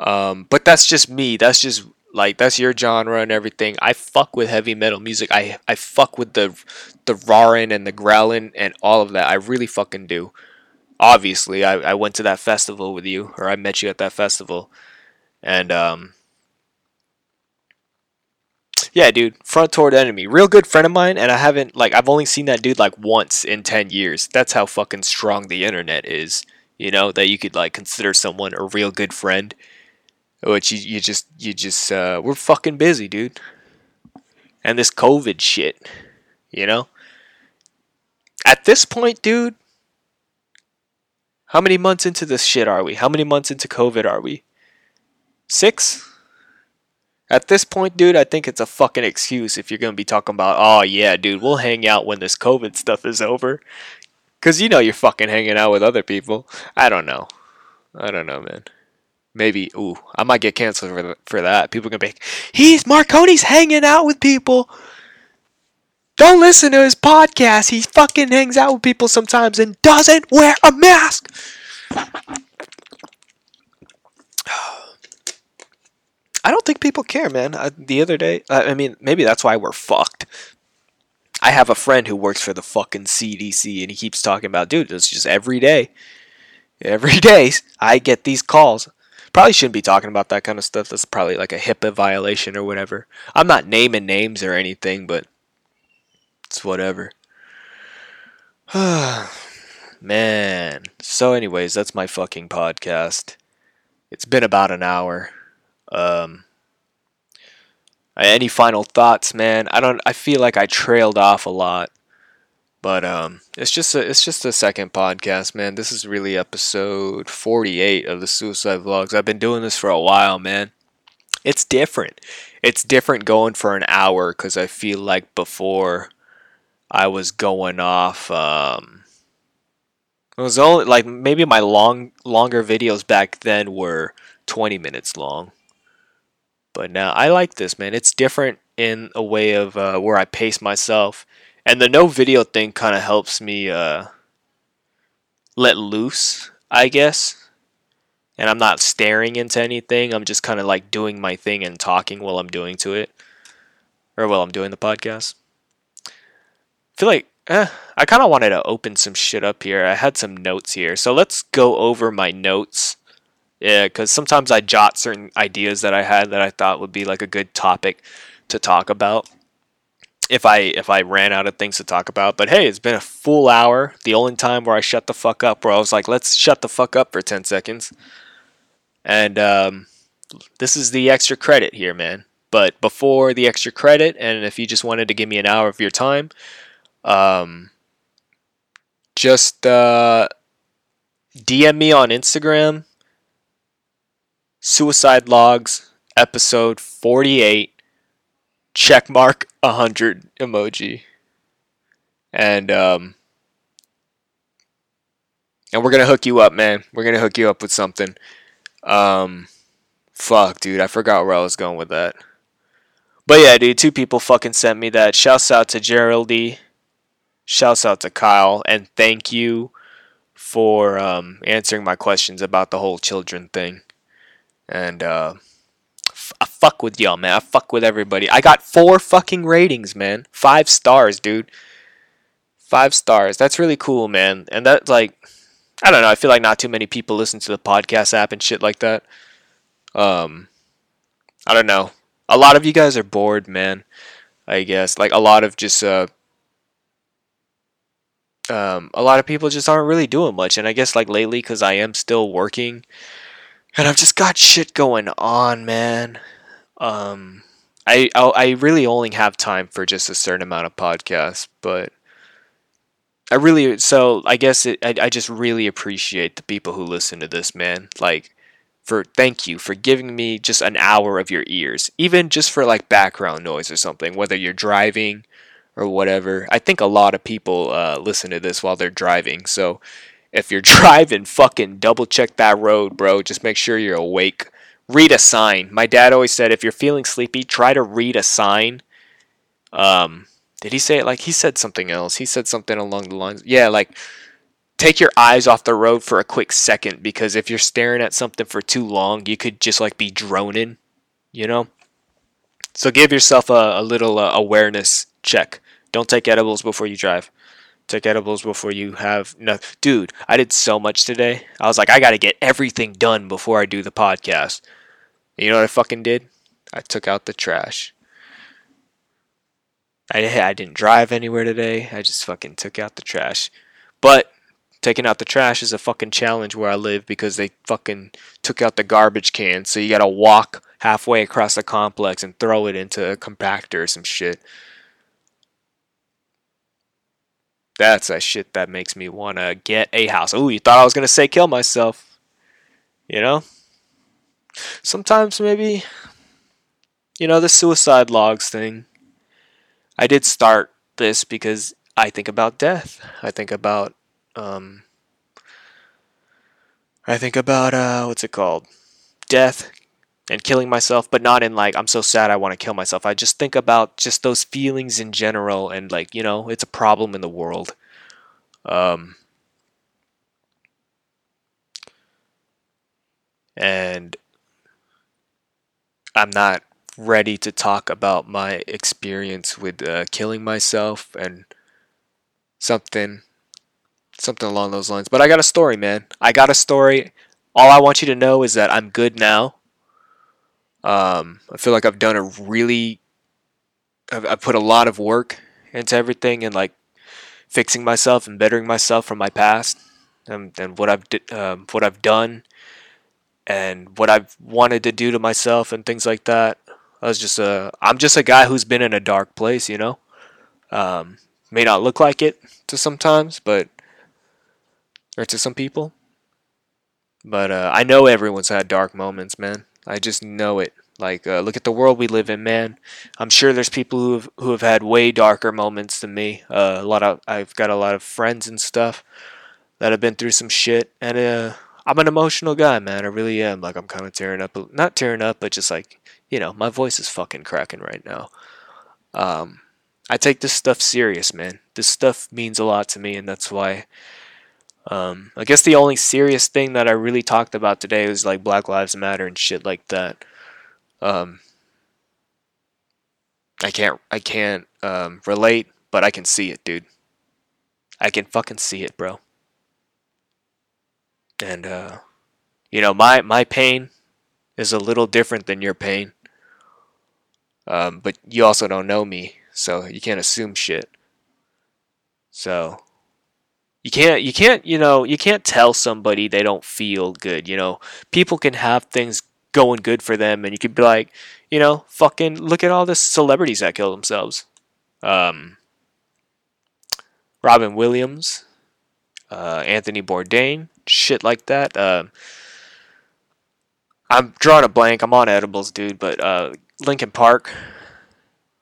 [0.00, 1.36] Um but that's just me.
[1.36, 3.76] That's just like that's your genre and everything.
[3.80, 5.30] I fuck with heavy metal music.
[5.32, 6.58] I I fuck with the
[7.04, 9.28] the roaring and the growling and all of that.
[9.28, 10.32] I really fucking do.
[10.98, 14.12] Obviously, I, I went to that festival with you, or I met you at that
[14.14, 14.70] festival,
[15.42, 16.14] and um,
[18.92, 20.26] yeah, dude, front toward enemy.
[20.26, 22.96] Real good friend of mine, and I haven't like I've only seen that dude like
[22.98, 24.28] once in ten years.
[24.32, 26.44] That's how fucking strong the internet is.
[26.78, 29.54] You know that you could like consider someone a real good friend,
[30.42, 33.40] which you, you just you just uh, we're fucking busy, dude.
[34.62, 35.88] And this COVID shit,
[36.50, 36.88] you know.
[38.44, 39.54] At this point, dude,
[41.46, 42.94] how many months into this shit are we?
[42.94, 44.42] How many months into COVID are we?
[45.48, 46.08] Six?
[47.28, 50.34] At this point, dude, I think it's a fucking excuse if you're gonna be talking
[50.34, 53.60] about, oh yeah, dude, we'll hang out when this COVID stuff is over.
[54.40, 56.46] Cause you know you're fucking hanging out with other people.
[56.76, 57.26] I don't know.
[57.94, 58.64] I don't know, man.
[59.36, 61.70] Maybe, ooh, I might get canceled for, for that.
[61.70, 62.14] People are gonna be
[62.52, 64.70] he's Marconi's hanging out with people.
[66.16, 67.68] Don't listen to his podcast.
[67.68, 71.30] He fucking hangs out with people sometimes and doesn't wear a mask.
[76.42, 77.54] I don't think people care, man.
[77.54, 80.24] I, the other day, I, I mean, maybe that's why we're fucked.
[81.42, 84.70] I have a friend who works for the fucking CDC, and he keeps talking about,
[84.70, 85.90] dude, it's just every day.
[86.80, 88.88] Every day, I get these calls.
[89.36, 90.88] Probably shouldn't be talking about that kind of stuff.
[90.88, 93.06] That's probably like a HIPAA violation or whatever.
[93.34, 95.26] I'm not naming names or anything, but
[96.46, 97.12] it's whatever.
[100.00, 100.84] Man.
[101.02, 103.36] So, anyways, that's my fucking podcast.
[104.10, 105.28] It's been about an hour.
[105.92, 106.44] Um,
[108.16, 109.68] any final thoughts, man?
[109.68, 110.00] I don't.
[110.06, 111.90] I feel like I trailed off a lot,
[112.86, 115.74] but um, it's just a it's just a second podcast, man.
[115.74, 119.12] This is really episode forty eight of the Suicide Vlogs.
[119.12, 120.70] I've been doing this for a while, man.
[121.42, 122.20] It's different.
[122.62, 126.10] It's different going for an hour because I feel like before
[126.88, 128.30] I was going off.
[128.30, 129.02] Um,
[130.38, 134.14] it was only like maybe my long longer videos back then were
[134.46, 135.50] twenty minutes long
[136.76, 137.94] but now I like this, man.
[137.94, 141.24] It's different in a way of uh, where I pace myself,
[141.66, 144.06] and the no video thing kind of helps me uh,
[145.56, 147.48] let loose, I guess.
[148.38, 150.14] And I'm not staring into anything.
[150.14, 153.10] I'm just kind of like doing my thing and talking while I'm doing to it.
[154.16, 155.34] Or while I'm doing the podcast.
[156.06, 156.10] I
[156.96, 159.84] feel like eh, I kind of wanted to open some shit up here.
[159.84, 160.94] I had some notes here.
[160.94, 162.96] So let's go over my notes.
[163.58, 167.04] Yeah, because sometimes I jot certain ideas that I had that I thought would be
[167.04, 168.04] like a good topic
[168.48, 169.28] to talk about
[170.28, 172.36] if I if I ran out of things to talk about.
[172.36, 173.94] But hey, it's been a full hour.
[174.04, 176.62] The only time where I shut the fuck up, where I was like, let's shut
[176.62, 177.92] the fuck up for ten seconds.
[179.04, 179.86] And um,
[180.58, 182.24] this is the extra credit here, man.
[182.50, 185.68] But before the extra credit, and if you just wanted to give me an hour
[185.68, 186.30] of your time,
[187.04, 187.70] um,
[189.14, 190.28] just uh,
[191.36, 192.84] DM me on Instagram.
[194.60, 197.75] Suicide Logs, episode 48
[198.76, 201.00] check mark 100 emoji.
[202.32, 203.14] And um
[205.72, 206.84] and we're going to hook you up, man.
[206.92, 208.14] We're going to hook you up with something.
[208.82, 209.48] Um
[210.12, 212.16] fuck, dude, I forgot where I was going with that.
[213.26, 215.14] But yeah, dude, two people fucking sent me that.
[215.14, 216.58] Shouts out to Geraldine.
[217.46, 219.70] Shouts out to Kyle and thank you
[220.34, 223.80] for um, answering my questions about the whole children thing.
[224.68, 225.34] And uh,
[226.60, 227.34] fuck with y'all, man.
[227.34, 228.30] I fuck with everybody.
[228.30, 230.26] I got four fucking ratings, man.
[230.32, 231.50] Five stars, dude.
[232.58, 233.36] Five stars.
[233.36, 234.46] That's really cool, man.
[234.50, 235.14] And that like
[235.82, 238.32] I don't know, I feel like not too many people listen to the podcast app
[238.32, 239.04] and shit like that.
[239.94, 240.48] Um
[241.46, 241.92] I don't know.
[242.28, 243.84] A lot of you guys are bored, man.
[244.48, 244.98] I guess.
[244.98, 246.08] Like a lot of just uh
[248.48, 251.38] um, a lot of people just aren't really doing much, and I guess like lately,
[251.38, 252.84] because I am still working,
[253.76, 256.20] and I've just got shit going on, man.
[256.78, 257.42] Um,
[257.86, 261.92] I I really only have time for just a certain amount of podcasts, but
[263.30, 267.20] I really so I guess it, I I just really appreciate the people who listen
[267.20, 267.88] to this, man.
[268.00, 268.34] Like
[268.84, 272.64] for thank you for giving me just an hour of your ears, even just for
[272.64, 275.24] like background noise or something, whether you're driving
[275.76, 276.46] or whatever.
[276.52, 279.80] I think a lot of people uh, listen to this while they're driving, so
[280.32, 283.22] if you're driving, fucking double check that road, bro.
[283.22, 284.50] Just make sure you're awake.
[284.88, 285.68] Read a sign.
[285.72, 288.82] My dad always said if you're feeling sleepy, try to read a sign.
[289.72, 290.26] Um,
[290.60, 292.16] did he say it like he said something else?
[292.16, 293.96] He said something along the lines, yeah, like
[294.78, 298.14] take your eyes off the road for a quick second because if you're staring at
[298.14, 300.76] something for too long, you could just like be droning,
[301.32, 301.66] you know.
[302.74, 305.60] So give yourself a, a little uh, awareness check.
[305.92, 307.30] Don't take edibles before you drive
[307.86, 311.46] took edibles before you have no dude i did so much today.
[311.60, 314.60] I was like i gotta get everything done before i do the podcast.
[315.36, 316.28] You know what i fucking did?
[316.72, 317.94] I took out the trash.
[320.12, 321.88] I, I didn't drive anywhere today.
[321.90, 323.50] I just fucking took out the trash.
[324.00, 324.32] But
[324.82, 328.12] taking out the trash is a fucking challenge where i live because they fucking
[328.42, 329.64] took out the garbage can.
[329.64, 333.86] So you gotta walk halfway across the complex and throw it into a compactor or
[333.86, 334.40] some shit
[337.78, 340.32] That's a shit that makes me want to get a house.
[340.32, 342.18] Oh, you thought I was going to say kill myself.
[343.08, 343.42] You know?
[344.82, 345.84] Sometimes maybe,
[347.18, 348.86] you know, the suicide logs thing.
[349.98, 353.00] I did start this because I think about death.
[353.22, 353.94] I think about,
[354.34, 354.82] um,
[357.06, 358.66] I think about, uh, what's it called?
[359.28, 359.70] Death,
[360.30, 363.06] and killing myself, but not in like I'm so sad I want to kill myself.
[363.06, 366.66] I just think about just those feelings in general and like, you know, it's a
[366.68, 367.74] problem in the world.
[368.64, 369.16] Um
[373.56, 374.16] and
[376.16, 376.62] I'm not
[376.98, 381.44] ready to talk about my experience with uh, killing myself and
[382.58, 383.22] something
[384.18, 385.08] something along those lines.
[385.08, 386.06] But I got a story, man.
[386.20, 387.12] I got a story.
[387.54, 389.55] All I want you to know is that I'm good now.
[390.86, 393.00] Um, I feel like I've done a really,
[394.12, 395.40] I've, I've put a lot of work
[395.72, 396.72] into everything and like
[397.48, 399.78] fixing myself and bettering myself from my past
[400.28, 402.44] and, and what I've um, what I've done
[403.48, 406.58] and what I've wanted to do to myself and things like that.
[407.02, 409.78] I was just a I'm just a guy who's been in a dark place, you
[409.78, 409.98] know.
[410.70, 411.18] Um,
[411.50, 413.68] may not look like it to sometimes, but
[415.18, 415.92] or to some people.
[417.24, 419.65] But uh, I know everyone's had dark moments, man.
[419.86, 420.74] I just know it.
[420.98, 422.78] Like, uh, look at the world we live in, man.
[423.18, 426.42] I'm sure there's people who have who have had way darker moments than me.
[426.48, 429.04] Uh, a lot of I've got a lot of friends and stuff
[429.78, 431.52] that have been through some shit, and uh,
[431.84, 433.04] I'm an emotional guy, man.
[433.04, 433.60] I really am.
[433.60, 436.70] Like, I'm kind of tearing up, not tearing up, but just like, you know, my
[436.70, 438.30] voice is fucking cracking right now.
[439.12, 439.60] Um,
[440.08, 441.60] I take this stuff serious, man.
[441.74, 443.84] This stuff means a lot to me, and that's why
[444.88, 448.44] Um, I guess the only serious thing that I really talked about today was like
[448.44, 450.24] Black Lives Matter and shit like that.
[451.00, 451.40] Um,
[453.62, 456.84] I can't I can't um, relate, but I can see it, dude.
[458.00, 459.20] I can fucking see it, bro.
[461.42, 461.98] And uh,
[462.70, 463.90] you know, my my pain
[464.56, 466.12] is a little different than your pain.
[467.66, 470.88] Um, but you also don't know me, so you can't assume shit.
[472.30, 472.78] So
[473.86, 477.48] you can't you can't you know you can't tell somebody they don't feel good.
[477.48, 477.78] You know,
[478.10, 479.22] people can have things
[479.52, 481.12] going good for them, and you could be like,
[481.52, 484.46] you know, fucking look at all the celebrities that kill themselves.
[485.04, 485.58] Um,
[487.44, 488.44] Robin Williams,
[489.30, 491.76] uh, Anthony Bourdain, shit like that.
[491.76, 492.10] Um,
[494.10, 495.02] I'm drawing a blank.
[495.02, 496.00] I'm on edibles, dude.
[496.00, 497.52] But uh, Linkin Park.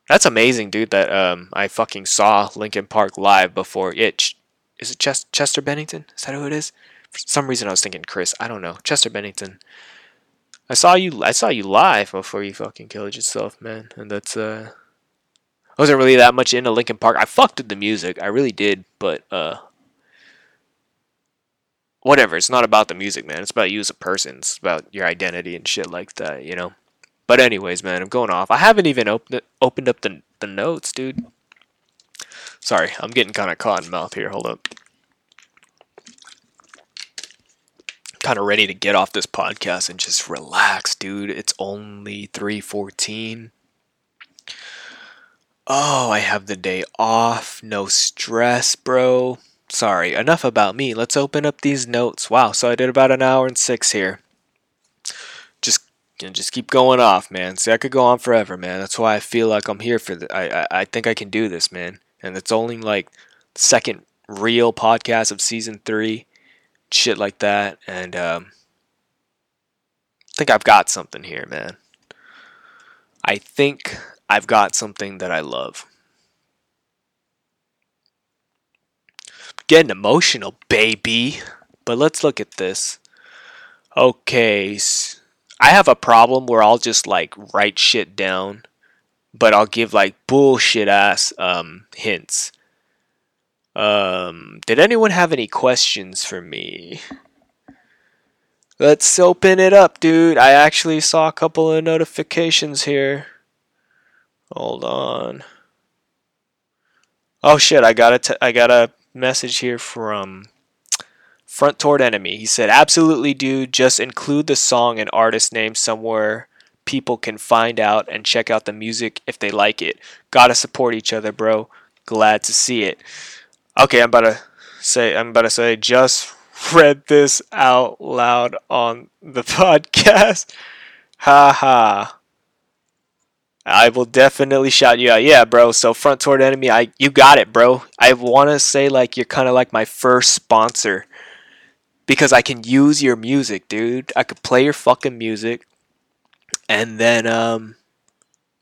[0.07, 0.91] That's amazing, dude.
[0.91, 3.95] That um, I fucking saw Linkin Park live before.
[3.95, 4.35] It
[4.85, 6.05] is it Chester, Chester Bennington?
[6.17, 6.73] Is that who it is?
[7.11, 8.35] For some reason, I was thinking Chris.
[8.39, 8.77] I don't know.
[8.83, 9.59] Chester Bennington.
[10.69, 11.23] I saw you.
[11.23, 13.89] I saw you live before you fucking killed yourself, man.
[13.97, 14.71] And that's uh,
[15.77, 17.17] I wasn't really that much into Linkin Park.
[17.19, 18.21] I fucked with the music.
[18.23, 19.57] I really did, but uh,
[22.01, 22.37] whatever.
[22.37, 23.41] It's not about the music, man.
[23.41, 24.39] It's about you as a person.
[24.39, 26.73] It's about your identity and shit like that, you know.
[27.27, 28.51] But anyways, man, I'm going off.
[28.51, 31.25] I haven't even opened opened up the the notes, dude.
[32.65, 34.31] Sorry, I'm getting kind of caught in mouth here.
[34.31, 34.69] Hold up.
[38.21, 41.29] Kind of ready to get off this podcast and just relax, dude.
[41.29, 43.51] It's only 3:14.
[45.67, 47.63] Oh, I have the day off.
[47.63, 49.37] No stress, bro.
[49.69, 50.95] Sorry, enough about me.
[50.95, 52.31] Let's open up these notes.
[52.31, 54.21] Wow, so I did about an hour and six here.
[55.61, 55.83] Just
[56.19, 57.59] just keep going off, man.
[57.59, 58.81] See, I could go on forever, man.
[58.81, 60.35] That's why I feel like I'm here for the.
[60.35, 62.01] I, I I think I can do this, man.
[62.25, 63.11] And it's only like
[63.55, 66.25] second real podcast of season three,
[66.91, 67.79] shit like that.
[67.87, 71.77] And um, I think I've got something here, man.
[73.25, 73.99] I think
[74.29, 75.85] I've got something that I love.
[79.67, 81.41] Getting emotional, baby.
[81.85, 82.99] But let's look at this.
[83.97, 84.79] Okay,
[85.61, 88.65] I have a problem where I'll just like write shit down,
[89.37, 92.53] but I'll give like bullshit ass um, hints.
[93.75, 97.01] Um, did anyone have any questions for me?
[98.79, 100.39] Let's open it up, dude.
[100.39, 103.27] I actually saw a couple of notifications here.
[104.53, 105.43] Hold on.
[107.43, 107.85] Oh shit!
[107.85, 110.47] I got a t- I got a message here from
[111.45, 112.37] Front Toward Enemy.
[112.37, 113.73] He said, "Absolutely, dude.
[113.73, 116.49] Just include the song and artist name somewhere
[116.85, 119.99] people can find out and check out the music if they like it.
[120.31, 121.69] Gotta support each other, bro.
[122.07, 122.99] Glad to see it."
[123.79, 124.41] Okay, I'm about to
[124.81, 125.17] say.
[125.17, 125.77] I'm about to say.
[125.77, 126.33] Just
[126.73, 130.55] read this out loud on the podcast.
[131.19, 132.19] Ha ha.
[133.67, 135.23] I will definitely shout you out.
[135.23, 135.73] Yeah, bro.
[135.73, 137.83] So front toward enemy, I you got it, bro.
[137.99, 141.07] I want to say like you're kind of like my first sponsor
[142.07, 144.13] because I can use your music, dude.
[144.15, 145.67] I could play your fucking music
[146.69, 147.77] and then um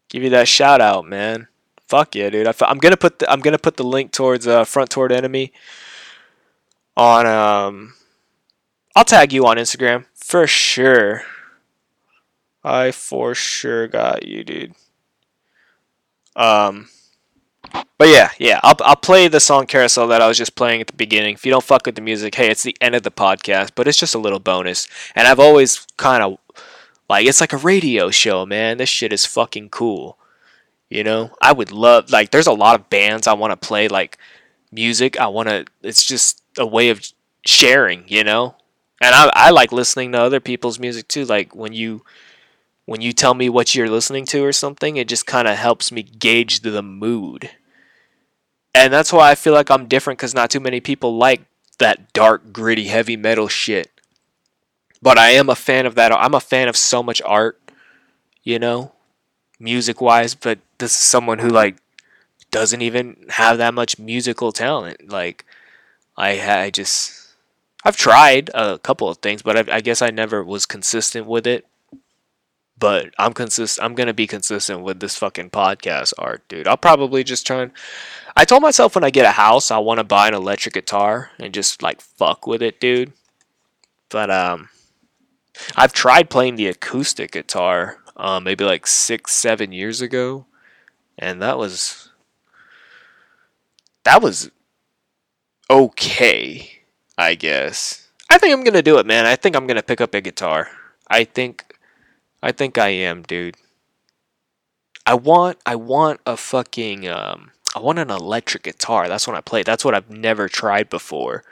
[0.08, 1.48] give you that shout out, man.
[1.88, 2.46] Fuck yeah, dude.
[2.46, 5.52] I, am gonna put the, I'm gonna put the link towards uh, front toward enemy
[6.96, 7.94] on um.
[8.94, 11.22] I'll tag you on Instagram for sure.
[12.62, 14.74] I for sure got you, dude.
[16.36, 16.88] Um,
[17.98, 20.86] but yeah, yeah, I'll I'll play the song Carousel that I was just playing at
[20.86, 21.34] the beginning.
[21.34, 23.86] If you don't fuck with the music, hey, it's the end of the podcast, but
[23.86, 24.88] it's just a little bonus.
[25.14, 26.38] And I've always kind of
[27.08, 28.78] like it's like a radio show, man.
[28.78, 30.18] This shit is fucking cool.
[30.88, 33.88] You know, I would love like there's a lot of bands I want to play
[33.88, 34.18] like
[34.70, 35.18] music.
[35.18, 35.64] I want to.
[35.82, 37.00] It's just a way of
[37.46, 38.56] sharing, you know.
[39.00, 41.24] And I I like listening to other people's music too.
[41.24, 42.04] Like when you
[42.84, 45.92] when you tell me what you're listening to or something, it just kind of helps
[45.92, 47.50] me gauge the mood.
[48.74, 51.42] And that's why I feel like I'm different because not too many people like
[51.78, 53.90] that dark, gritty, heavy metal shit.
[55.02, 56.12] But I am a fan of that.
[56.12, 57.60] I'm a fan of so much art,
[58.42, 58.92] you know,
[59.58, 60.34] music wise.
[60.34, 61.76] But this is someone who, like,
[62.50, 65.10] doesn't even have that much musical talent.
[65.10, 65.44] Like,
[66.16, 67.34] I, I just,
[67.84, 71.46] I've tried a couple of things, but I, I guess I never was consistent with
[71.46, 71.66] it
[72.82, 76.66] but I'm consist I'm gonna be consistent with this fucking podcast art, dude.
[76.66, 77.70] I'll probably just try and
[78.36, 81.54] I told myself when I get a house I wanna buy an electric guitar and
[81.54, 83.12] just like fuck with it, dude.
[84.08, 84.68] But um
[85.76, 90.46] I've tried playing the acoustic guitar um maybe like six, seven years ago.
[91.18, 92.10] And that was
[94.04, 94.50] that was
[95.70, 96.82] okay.
[97.18, 98.08] I guess.
[98.30, 99.26] I think I'm gonna do it, man.
[99.26, 100.68] I think I'm gonna pick up a guitar.
[101.08, 101.76] I think,
[102.42, 103.56] I think I am, dude.
[105.06, 109.08] I want, I want a fucking, um, I want an electric guitar.
[109.08, 109.62] That's what I play.
[109.62, 111.44] That's what I've never tried before.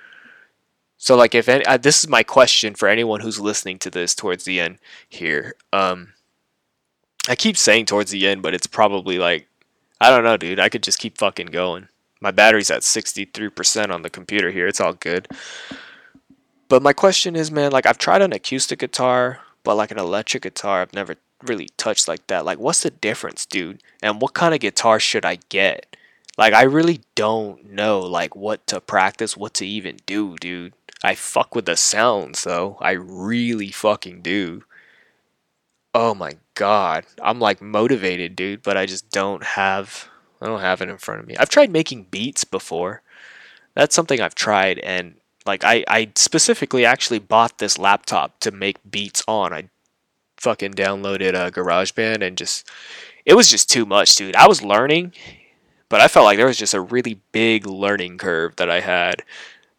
[1.03, 4.15] So, like, if any, uh, this is my question for anyone who's listening to this
[4.15, 4.77] towards the end
[5.09, 5.55] here.
[5.73, 6.13] Um,
[7.27, 9.49] I keep saying towards the end, but it's probably like,
[9.99, 10.61] I don't know, dude.
[10.61, 11.89] I could just keep fucking going.
[12.21, 14.67] My battery's at 63% on the computer here.
[14.67, 15.27] It's all good.
[16.69, 20.43] But my question is, man, like I've tried an acoustic guitar, but like an electric
[20.43, 22.45] guitar, I've never really touched like that.
[22.45, 23.83] Like, what's the difference, dude?
[24.03, 25.97] And what kind of guitar should I get?
[26.37, 30.73] Like, I really don't know, like, what to practice, what to even do, dude.
[31.03, 32.77] I fuck with the sounds, though.
[32.81, 34.65] I really fucking do.
[35.95, 37.07] Oh my god.
[37.23, 40.09] I'm like motivated, dude, but I just don't have
[40.41, 41.37] I don't have it in front of me.
[41.37, 43.03] I've tried making beats before.
[43.75, 45.15] That's something I've tried and
[45.47, 49.53] like I, I specifically actually bought this laptop to make beats on.
[49.53, 49.69] I
[50.37, 52.69] fucking downloaded a GarageBand and just
[53.25, 54.37] it was just too much, dude.
[54.37, 55.13] I was learning,
[55.89, 59.25] but I felt like there was just a really big learning curve that I had.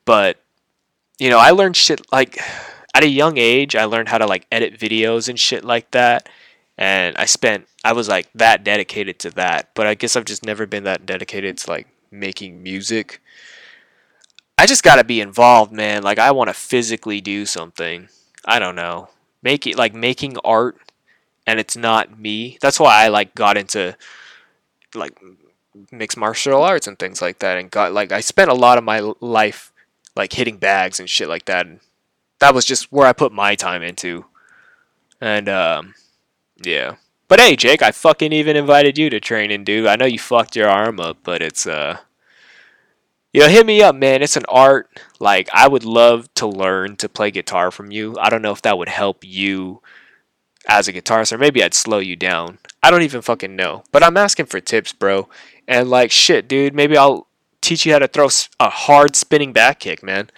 [0.03, 0.40] But
[1.21, 2.41] you know, I learned shit like
[2.95, 6.27] at a young age, I learned how to like edit videos and shit like that.
[6.79, 9.69] And I spent I was like that dedicated to that.
[9.75, 13.21] But I guess I've just never been that dedicated to like making music.
[14.57, 16.01] I just got to be involved, man.
[16.01, 18.09] Like I want to physically do something.
[18.43, 19.09] I don't know.
[19.43, 20.79] Make it like making art
[21.45, 22.57] and it's not me.
[22.61, 23.95] That's why I like got into
[24.95, 25.19] like
[25.91, 28.83] mixed martial arts and things like that and got like I spent a lot of
[28.83, 29.71] my life
[30.15, 31.79] like hitting bags and shit like that and
[32.39, 34.25] that was just where I put my time into.
[35.19, 35.93] And um
[36.63, 36.95] yeah.
[37.27, 39.87] But hey, Jake, I fucking even invited you to training, dude.
[39.87, 41.99] I know you fucked your arm up, but it's uh
[43.33, 44.21] you know, hit me up, man.
[44.21, 44.89] It's an art.
[45.19, 48.15] Like, I would love to learn to play guitar from you.
[48.19, 49.81] I don't know if that would help you
[50.67, 52.59] as a guitarist, or maybe I'd slow you down.
[52.83, 53.83] I don't even fucking know.
[53.91, 55.29] But I'm asking for tips, bro.
[55.65, 57.27] And, like, shit, dude, maybe I'll
[57.61, 58.27] teach you how to throw
[58.59, 60.29] a hard spinning back kick, man.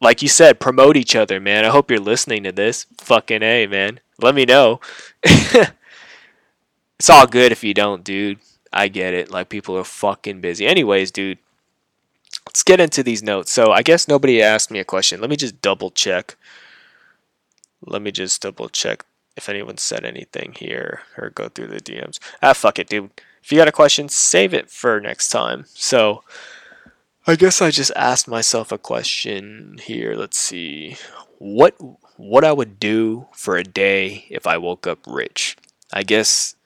[0.00, 1.64] like you said, promote each other, man.
[1.64, 2.86] I hope you're listening to this.
[2.98, 4.00] Fucking A, man.
[4.20, 4.80] Let me know.
[5.22, 8.38] it's all good if you don't, dude.
[8.72, 9.30] I get it.
[9.30, 10.66] Like, people are fucking busy.
[10.66, 11.38] Anyways, dude
[12.46, 13.52] let's get into these notes.
[13.52, 15.20] So I guess nobody asked me a question.
[15.20, 16.36] Let me just double check.
[17.84, 19.04] Let me just double check
[19.36, 22.18] if anyone said anything here or go through the DMs.
[22.42, 23.10] Ah, fuck it, dude.
[23.42, 25.64] If you got a question, save it for next time.
[25.68, 26.22] So
[27.26, 30.14] I guess I just asked myself a question here.
[30.14, 30.96] Let's see.
[31.38, 31.76] What
[32.16, 35.56] what I would do for a day if I woke up rich.
[35.92, 36.56] I guess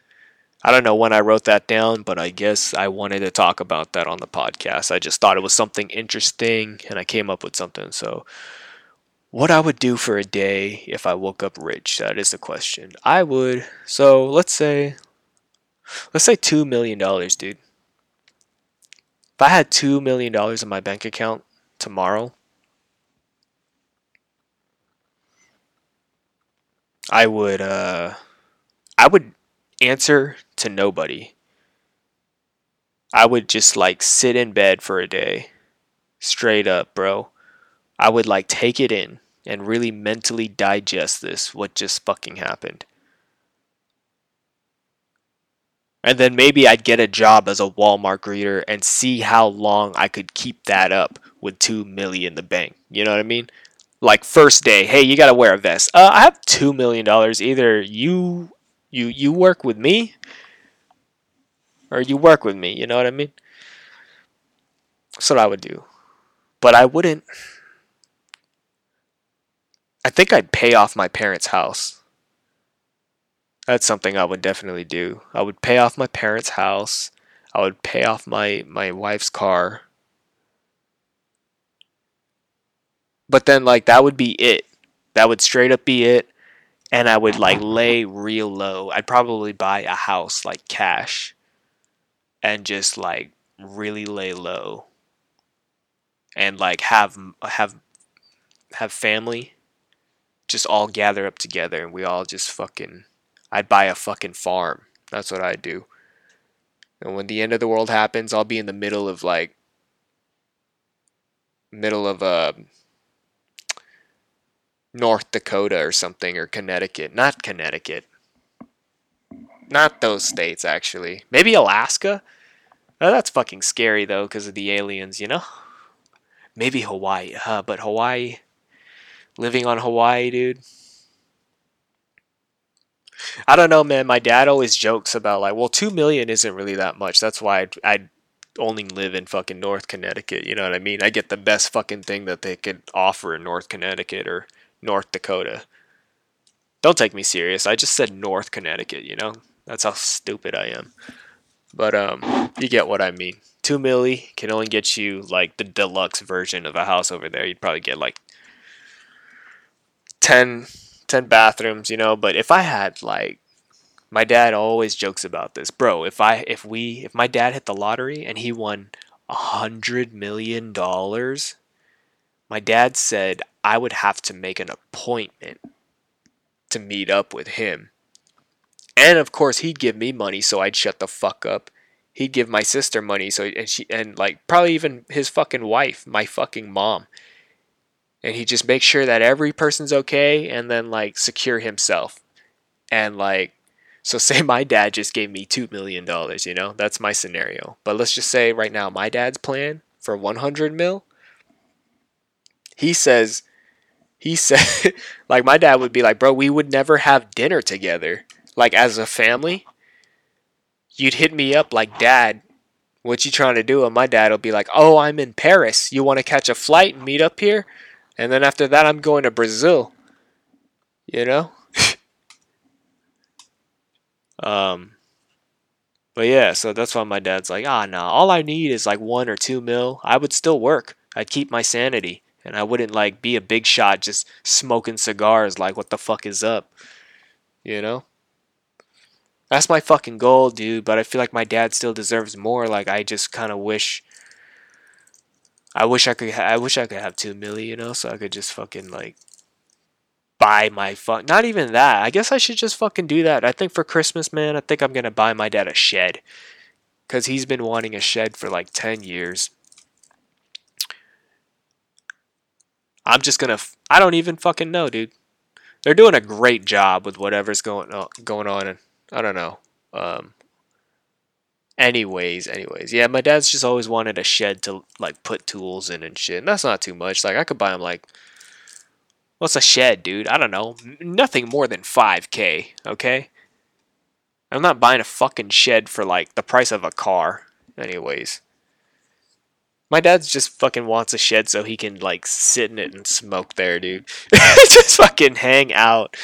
[0.65, 3.59] I don't know when I wrote that down, but I guess I wanted to talk
[3.59, 4.91] about that on the podcast.
[4.91, 7.91] I just thought it was something interesting and I came up with something.
[7.91, 8.25] So,
[9.31, 12.39] what I would do for a day if I woke up rich, that is the
[12.39, 12.93] question.
[13.03, 14.97] I would, so let's say,
[16.13, 17.59] let's say $2 million, dude.
[19.35, 21.45] If I had $2 million in my bank account
[21.79, 22.33] tomorrow,
[27.11, 28.15] I would, uh,
[28.97, 29.33] I would
[29.81, 31.33] answer to nobody.
[33.13, 35.51] I would just like sit in bed for a day.
[36.21, 37.29] Straight up, bro.
[37.99, 42.85] I would like take it in and really mentally digest this, what just fucking happened.
[46.05, 49.93] And then maybe I'd get a job as a Walmart greeter and see how long
[49.97, 52.75] I could keep that up with 2 million in the bank.
[52.91, 53.49] You know what I mean?
[54.01, 55.91] Like first day, hey, you got to wear a vest.
[55.95, 57.41] Uh, I have 2 million dollars.
[57.41, 58.51] Either you
[58.91, 60.17] you you work with me
[61.91, 63.33] or you work with me, you know what I mean?
[65.15, 65.85] That's what I would do.
[66.61, 67.25] But I wouldn't
[70.05, 72.02] I think I'd pay off my parents' house.
[73.73, 75.23] That's something I would definitely do.
[75.33, 77.11] I would pay off my parents' house.
[77.55, 79.85] I would pay off my my wife's car.
[83.31, 84.67] But then like that would be it.
[85.15, 86.29] That would straight up be it
[86.91, 88.91] and I would like lay real low.
[88.91, 91.35] I'd probably buy a house like cash
[92.43, 94.85] and just like really lay low
[96.37, 97.77] and like have have
[98.75, 99.55] have family
[100.47, 103.05] just all gather up together and we all just fucking
[103.53, 104.83] I'd buy a fucking farm.
[105.13, 105.85] That's what I'd do.
[107.01, 109.55] And when the end of the world happens, I'll be in the middle of like
[111.71, 112.55] middle of a
[114.95, 117.15] North Dakota or something, or Connecticut.
[117.15, 118.07] Not Connecticut.
[119.71, 121.25] Not those states, actually.
[121.31, 122.23] Maybe Alaska?
[123.01, 125.43] Oh, that's fucking scary, though, because of the aliens, you know?
[126.57, 127.35] maybe Hawaii.
[127.45, 128.39] Uh, but Hawaii,
[129.39, 130.61] living on Hawaii, dude.
[133.47, 134.07] I don't know, man.
[134.07, 137.21] My dad always jokes about like, well, two million isn't really that much.
[137.21, 138.09] That's why I'd, I'd
[138.59, 140.47] only live in fucking North Connecticut.
[140.47, 141.03] You know what I mean?
[141.03, 144.47] I get the best fucking thing that they could offer in North Connecticut or
[144.81, 145.65] North Dakota.
[146.83, 147.67] Don't take me serious.
[147.67, 149.05] I just said North Connecticut.
[149.05, 149.35] You know,
[149.65, 150.93] that's how stupid I am.
[151.75, 153.37] But um, you get what I mean.
[153.63, 157.47] Two milli can only get you like the deluxe version of a house over there.
[157.47, 158.19] You'd probably get like
[160.21, 160.67] 10,
[161.13, 162.17] 10 bathrooms, you know.
[162.17, 163.39] But if I had like,
[164.11, 166.05] my dad always jokes about this, bro.
[166.05, 168.91] If I if we if my dad hit the lottery and he won
[169.29, 171.57] a hundred million dollars,
[172.49, 175.61] my dad said I would have to make an appointment
[176.71, 177.91] to meet up with him.
[178.97, 181.71] And of course, he'd give me money so I'd shut the fuck up.
[182.15, 186.07] He'd give my sister money so and she and like probably even his fucking wife,
[186.07, 187.07] my fucking mom.
[188.25, 192.21] And he just makes sure that every person's okay and then like secure himself.
[192.91, 193.53] And like
[194.03, 196.73] so say my dad just gave me 2 million dollars, you know?
[196.77, 197.77] That's my scenario.
[197.85, 201.05] But let's just say right now my dad's plan for 100 mil
[202.77, 203.43] he says
[204.19, 204.95] he said
[205.29, 208.25] like my dad would be like, "Bro, we would never have dinner together
[208.57, 209.65] like as a family."
[210.95, 212.43] You'd hit me up like, "Dad,
[213.03, 215.93] what you trying to do?" And my dad will be like, "Oh, I'm in Paris.
[215.93, 217.67] You want to catch a flight and meet up here?"
[218.19, 219.93] And then after that, I'm going to Brazil.
[221.07, 221.53] You know?
[224.43, 224.93] um
[226.15, 229.01] but yeah, so that's why my dad's like, "Ah, nah, all I need is like
[229.01, 229.99] 1 or 2 mil.
[230.05, 230.95] I would still work.
[231.17, 235.59] I'd keep my sanity." and I wouldn't like be a big shot just smoking cigars
[235.59, 236.73] like what the fuck is up
[237.65, 238.05] you know
[239.49, 242.89] that's my fucking goal dude but I feel like my dad still deserves more like
[242.89, 244.03] I just kind of wish
[245.75, 248.11] I wish I could ha- I wish I could have 2 milli you know so
[248.11, 249.17] I could just fucking like
[250.39, 253.53] buy my fuck not even that I guess I should just fucking do that I
[253.53, 256.21] think for Christmas man I think I'm to buy my dad a shed
[257.09, 259.51] cuz he's been wanting a shed for like 10 years
[263.05, 263.59] I'm just gonna.
[263.91, 265.13] I don't even fucking know, dude.
[265.83, 268.09] They're doing a great job with whatever's going on.
[268.25, 268.79] Going on, and
[269.11, 269.59] I don't know.
[269.93, 270.35] Um.
[271.79, 276.03] Anyways, anyways, yeah, my dad's just always wanted a shed to like put tools in
[276.03, 276.39] and shit.
[276.39, 277.25] And that's not too much.
[277.25, 278.07] Like I could buy him like,
[279.39, 280.29] what's a shed, dude?
[280.29, 280.77] I don't know.
[281.01, 282.75] Nothing more than five k.
[282.87, 283.31] Okay.
[284.51, 287.47] I'm not buying a fucking shed for like the price of a car.
[287.79, 288.43] Anyways.
[289.91, 293.07] My dad's just fucking wants a shed so he can like sit in it and
[293.07, 294.07] smoke there, dude.
[294.33, 296.17] just fucking hang out,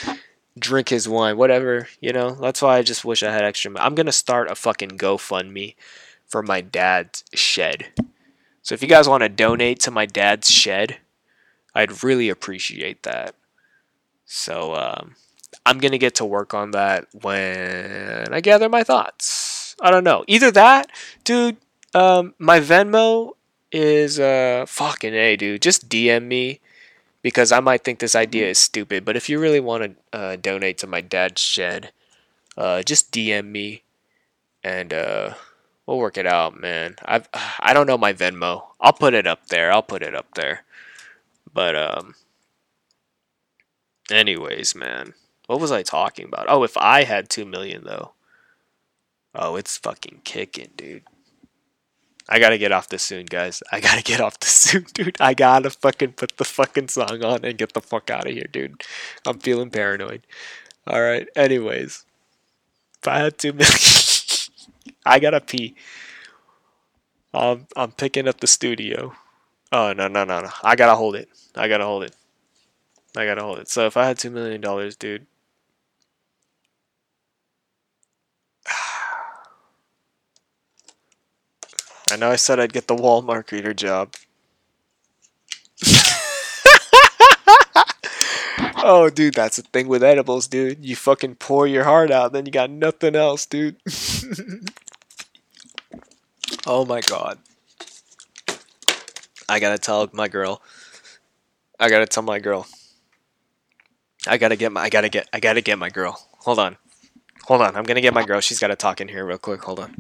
[0.59, 2.33] drink his wine, whatever, you know.
[2.33, 3.73] That's why I just wish I had extra.
[3.79, 5.75] I'm gonna start a fucking GoFundMe
[6.27, 7.87] for my dad's shed.
[8.63, 10.99] So if you guys want to donate to my dad's shed,
[11.75, 13.35] I'd really appreciate that.
[14.27, 15.15] So um,
[15.65, 19.77] I'm gonna get to work on that when I gather my thoughts.
[19.81, 20.25] I don't know.
[20.27, 20.91] Either that,
[21.25, 21.57] dude.
[21.95, 23.33] Um, my Venmo
[23.73, 25.63] is uh fucking a dude.
[25.63, 26.61] Just DM me
[27.23, 29.05] because I might think this idea is stupid.
[29.05, 31.93] But if you really want to uh, donate to my dad's shed,
[32.57, 33.83] uh, just DM me
[34.63, 35.35] and uh,
[35.87, 36.97] we'll work it out, man.
[37.05, 37.29] I've
[37.61, 38.65] I don't know my Venmo.
[38.81, 39.73] I'll put it up there.
[39.73, 40.65] I'll put it up there.
[41.53, 42.15] But um,
[44.11, 45.15] anyways, man,
[45.47, 46.47] what was I talking about?
[46.49, 48.13] Oh, if I had two million though.
[49.35, 51.05] Oh, it's fucking kicking, dude.
[52.29, 53.63] I gotta get off this soon, guys.
[53.73, 55.17] I gotta get off this soon, dude.
[55.21, 58.47] I gotta fucking put the fucking song on and get the fuck out of here,
[58.51, 58.83] dude.
[59.27, 60.27] I'm feeling paranoid.
[60.89, 62.05] Alright, anyways.
[63.03, 63.73] If I had two million,
[65.07, 65.75] I gotta pee.
[67.33, 69.15] Um, I'm picking up the studio.
[69.71, 70.51] Oh, no, no, no, no.
[70.63, 71.29] I gotta hold it.
[71.55, 72.15] I gotta hold it.
[73.17, 73.69] I gotta hold it.
[73.69, 74.61] So if I had $2 million,
[74.99, 75.27] dude,
[82.11, 84.15] I know I said I'd get the Walmart reader job.
[88.83, 90.85] oh, dude, that's the thing with edibles, dude.
[90.85, 93.77] You fucking pour your heart out, then you got nothing else, dude.
[96.67, 97.39] oh my god.
[99.49, 100.63] I gotta tell my girl.
[101.81, 102.67] I gotta tell my girl.
[104.27, 104.83] I gotta get my.
[104.83, 105.29] I gotta get.
[105.33, 106.29] I gotta get my girl.
[106.41, 106.77] Hold on.
[107.45, 107.77] Hold on.
[107.77, 108.41] I'm gonna get my girl.
[108.41, 109.63] She's gotta talk in here real quick.
[109.63, 109.95] Hold on.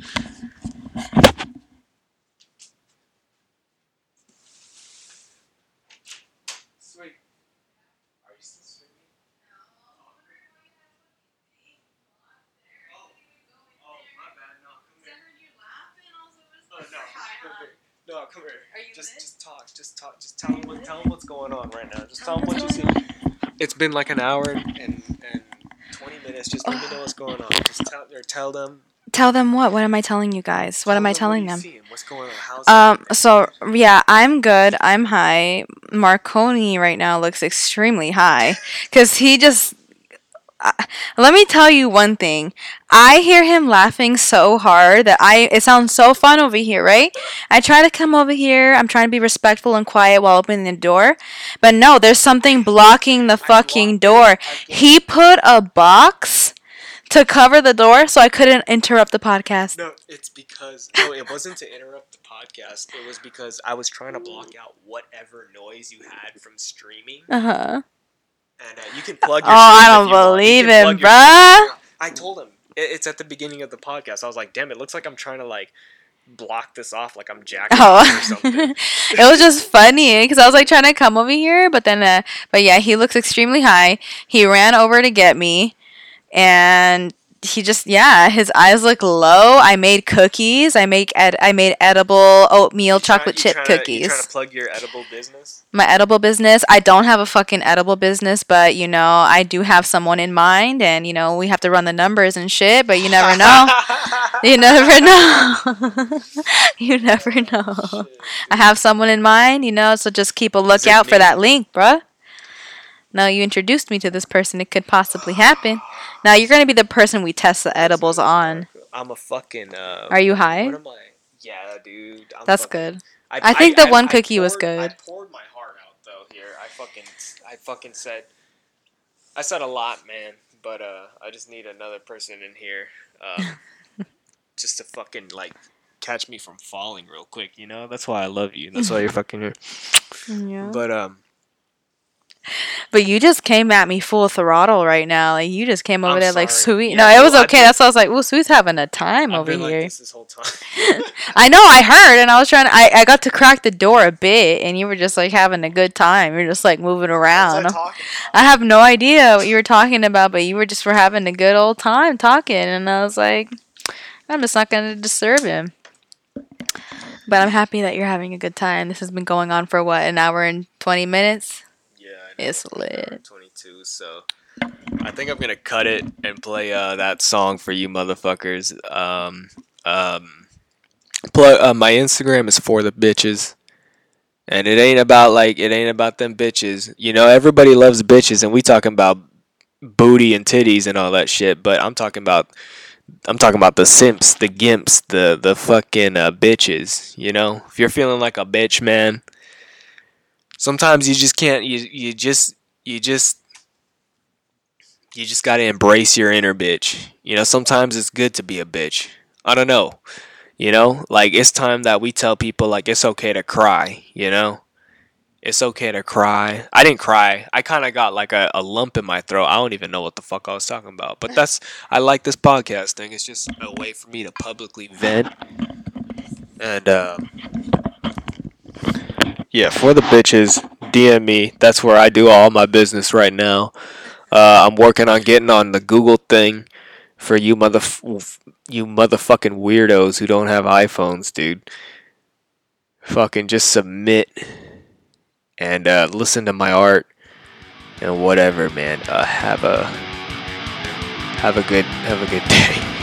[18.39, 18.61] Come here.
[18.75, 19.67] Are you just, just talk.
[19.75, 20.21] Just talk.
[20.21, 22.05] Just tell them, what, tell him what's going on right now.
[22.05, 22.83] Just tell them what you see.
[23.61, 25.03] It's been like an hour and, and,
[25.33, 25.43] and
[25.93, 26.49] 20 minutes.
[26.49, 27.49] Just let me know what's going on.
[27.67, 28.83] Just tell or tell them.
[29.13, 29.73] Tell them what?
[29.73, 30.83] What am I telling you guys?
[30.85, 31.59] What tell am I them telling you them?
[31.61, 32.31] see What's going on?
[32.37, 33.07] How's Um.
[33.13, 34.77] So yeah, I'm good.
[34.81, 35.65] I'm high.
[35.93, 39.75] Marconi right now looks extremely high because he just.
[40.61, 40.73] Uh,
[41.17, 42.53] let me tell you one thing.
[42.91, 47.17] I hear him laughing so hard that I it sounds so fun over here, right?
[47.51, 48.75] I try to come over here.
[48.75, 51.17] I'm trying to be respectful and quiet while opening the door,
[51.61, 54.37] but no, there's something blocking the fucking door.
[54.67, 56.55] He put a box
[57.11, 59.79] to cover the door so I couldn't interrupt the podcast.
[59.79, 62.95] No, it's because no, it wasn't to interrupt the podcast.
[62.95, 67.23] It was because I was trying to block out whatever noise you had from streaming.
[67.29, 67.83] Uh huh.
[68.61, 69.53] And uh, you can plug your.
[69.53, 71.77] Oh, I don't believe him, bruh.
[72.01, 74.23] I told him it- it's at the beginning of the podcast.
[74.25, 75.73] I was like, "Damn, it looks like I'm trying to like
[76.27, 78.53] block this off, like I'm jacking Oh, or something."
[79.13, 82.03] it was just funny because I was like trying to come over here, but then,
[82.03, 83.99] uh, but yeah, he looks extremely high.
[84.27, 85.75] He ran over to get me,
[86.33, 87.13] and
[87.55, 89.59] he just yeah, his eyes look low.
[89.61, 90.77] I made cookies.
[90.77, 94.07] I make ed- I made edible oatmeal chocolate chip trying to- you cookies.
[94.09, 95.65] trying to plug your edible business?
[95.73, 96.65] My edible business.
[96.69, 100.33] I don't have a fucking edible business, but you know, I do have someone in
[100.33, 102.87] mind, and you know, we have to run the numbers and shit.
[102.87, 103.67] But you never know.
[104.45, 105.57] You never know.
[106.79, 107.75] you never know.
[108.53, 111.19] I have someone in mind, you know, so just keep a lookout for me?
[111.19, 112.03] that link, bruh.
[113.13, 115.81] Now you introduced me to this person, it could possibly happen.
[116.25, 118.69] Now you're gonna be the person we test the edibles on.
[118.93, 119.75] I'm a fucking.
[119.75, 120.69] Uh, Are you high?
[120.69, 120.75] I?
[121.41, 122.27] Yeah, dude.
[122.39, 123.03] I'm That's fucking- good.
[123.31, 124.97] I think the one cookie was poured- I good.
[125.07, 126.35] poured my heart out though.
[126.35, 127.03] Here, I fucking,
[127.47, 128.25] I fucking said,
[129.37, 130.33] I said a lot, man.
[130.63, 132.89] But uh, I just need another person in here,
[133.23, 133.43] uh,
[134.57, 135.53] just to fucking like
[136.01, 137.53] catch me from falling real quick.
[137.57, 138.71] You know, that's why I love you.
[138.71, 139.53] That's why you're fucking here.
[140.29, 140.71] Yeah.
[140.73, 141.19] But um,
[142.91, 145.35] But you just came at me full throttle right now.
[145.35, 146.91] Like you just came over I'm there like sweet.
[146.91, 147.59] Yeah, no, it was well, okay.
[147.59, 149.71] been- That's why I was like, "Ooh, Sweet's having a time I've over been like
[149.71, 150.45] here." this whole time.
[151.37, 152.65] I know, I heard, and I was trying.
[152.67, 155.33] To, I I got to crack the door a bit, and you were just like
[155.33, 156.35] having a good time.
[156.35, 157.67] You're just like moving around.
[157.67, 157.93] I
[158.33, 161.27] I have no idea what you were talking about, but you were just for having
[161.27, 163.51] a good old time talking, and I was like,
[164.29, 165.73] I'm just not gonna disturb him.
[167.29, 168.89] But I'm happy that you're having a good time.
[168.89, 171.63] This has been going on for what an hour and twenty minutes.
[172.49, 173.25] It's lit.
[173.25, 173.85] Twenty-two.
[173.85, 174.23] So
[175.03, 178.73] I think I'm gonna cut it and play uh, that song for you, motherfuckers.
[178.95, 179.49] Um,
[179.85, 180.47] um,
[181.33, 181.61] plug.
[181.61, 183.57] Uh, my Instagram is for the bitches,
[184.47, 186.95] and it ain't about like it ain't about them bitches.
[186.97, 189.19] You know, everybody loves bitches, and we talking about
[189.83, 191.63] booty and titties and all that shit.
[191.63, 192.51] But I'm talking about.
[193.27, 197.17] I'm talking about the simps, the gimps, the the fucking uh, bitches.
[197.17, 199.23] You know, if you're feeling like a bitch, man,
[200.59, 201.65] sometimes you just can't.
[201.65, 202.55] You you just
[202.85, 203.39] you just
[205.15, 207.09] you just got to embrace your inner bitch.
[207.23, 209.09] You know, sometimes it's good to be a bitch.
[209.45, 209.93] I don't know.
[210.59, 214.29] You know, like it's time that we tell people like it's okay to cry, you
[214.31, 214.63] know?
[215.41, 216.67] It's okay to cry.
[216.73, 217.47] I didn't cry.
[217.53, 219.47] I kind of got like a, a lump in my throat.
[219.47, 221.21] I don't even know what the fuck I was talking about.
[221.21, 221.61] But that's
[221.93, 223.13] I like this podcast thing.
[223.13, 225.33] It's just a way for me to publicly vent.
[226.61, 227.19] And uh
[229.51, 230.59] yeah, for the bitches,
[230.93, 231.53] DM me.
[231.59, 233.73] That's where I do all my business right now.
[234.31, 236.67] Uh, I'm working on getting on the Google thing
[237.17, 237.81] for you mother
[238.69, 241.71] you motherfucking weirdos who don't have iPhones, dude.
[243.01, 244.29] Fucking just submit
[245.57, 247.07] and uh, listen to my art
[248.03, 249.01] and whatever, man.
[249.09, 249.85] Uh, have a
[251.39, 252.98] have a good have a good day.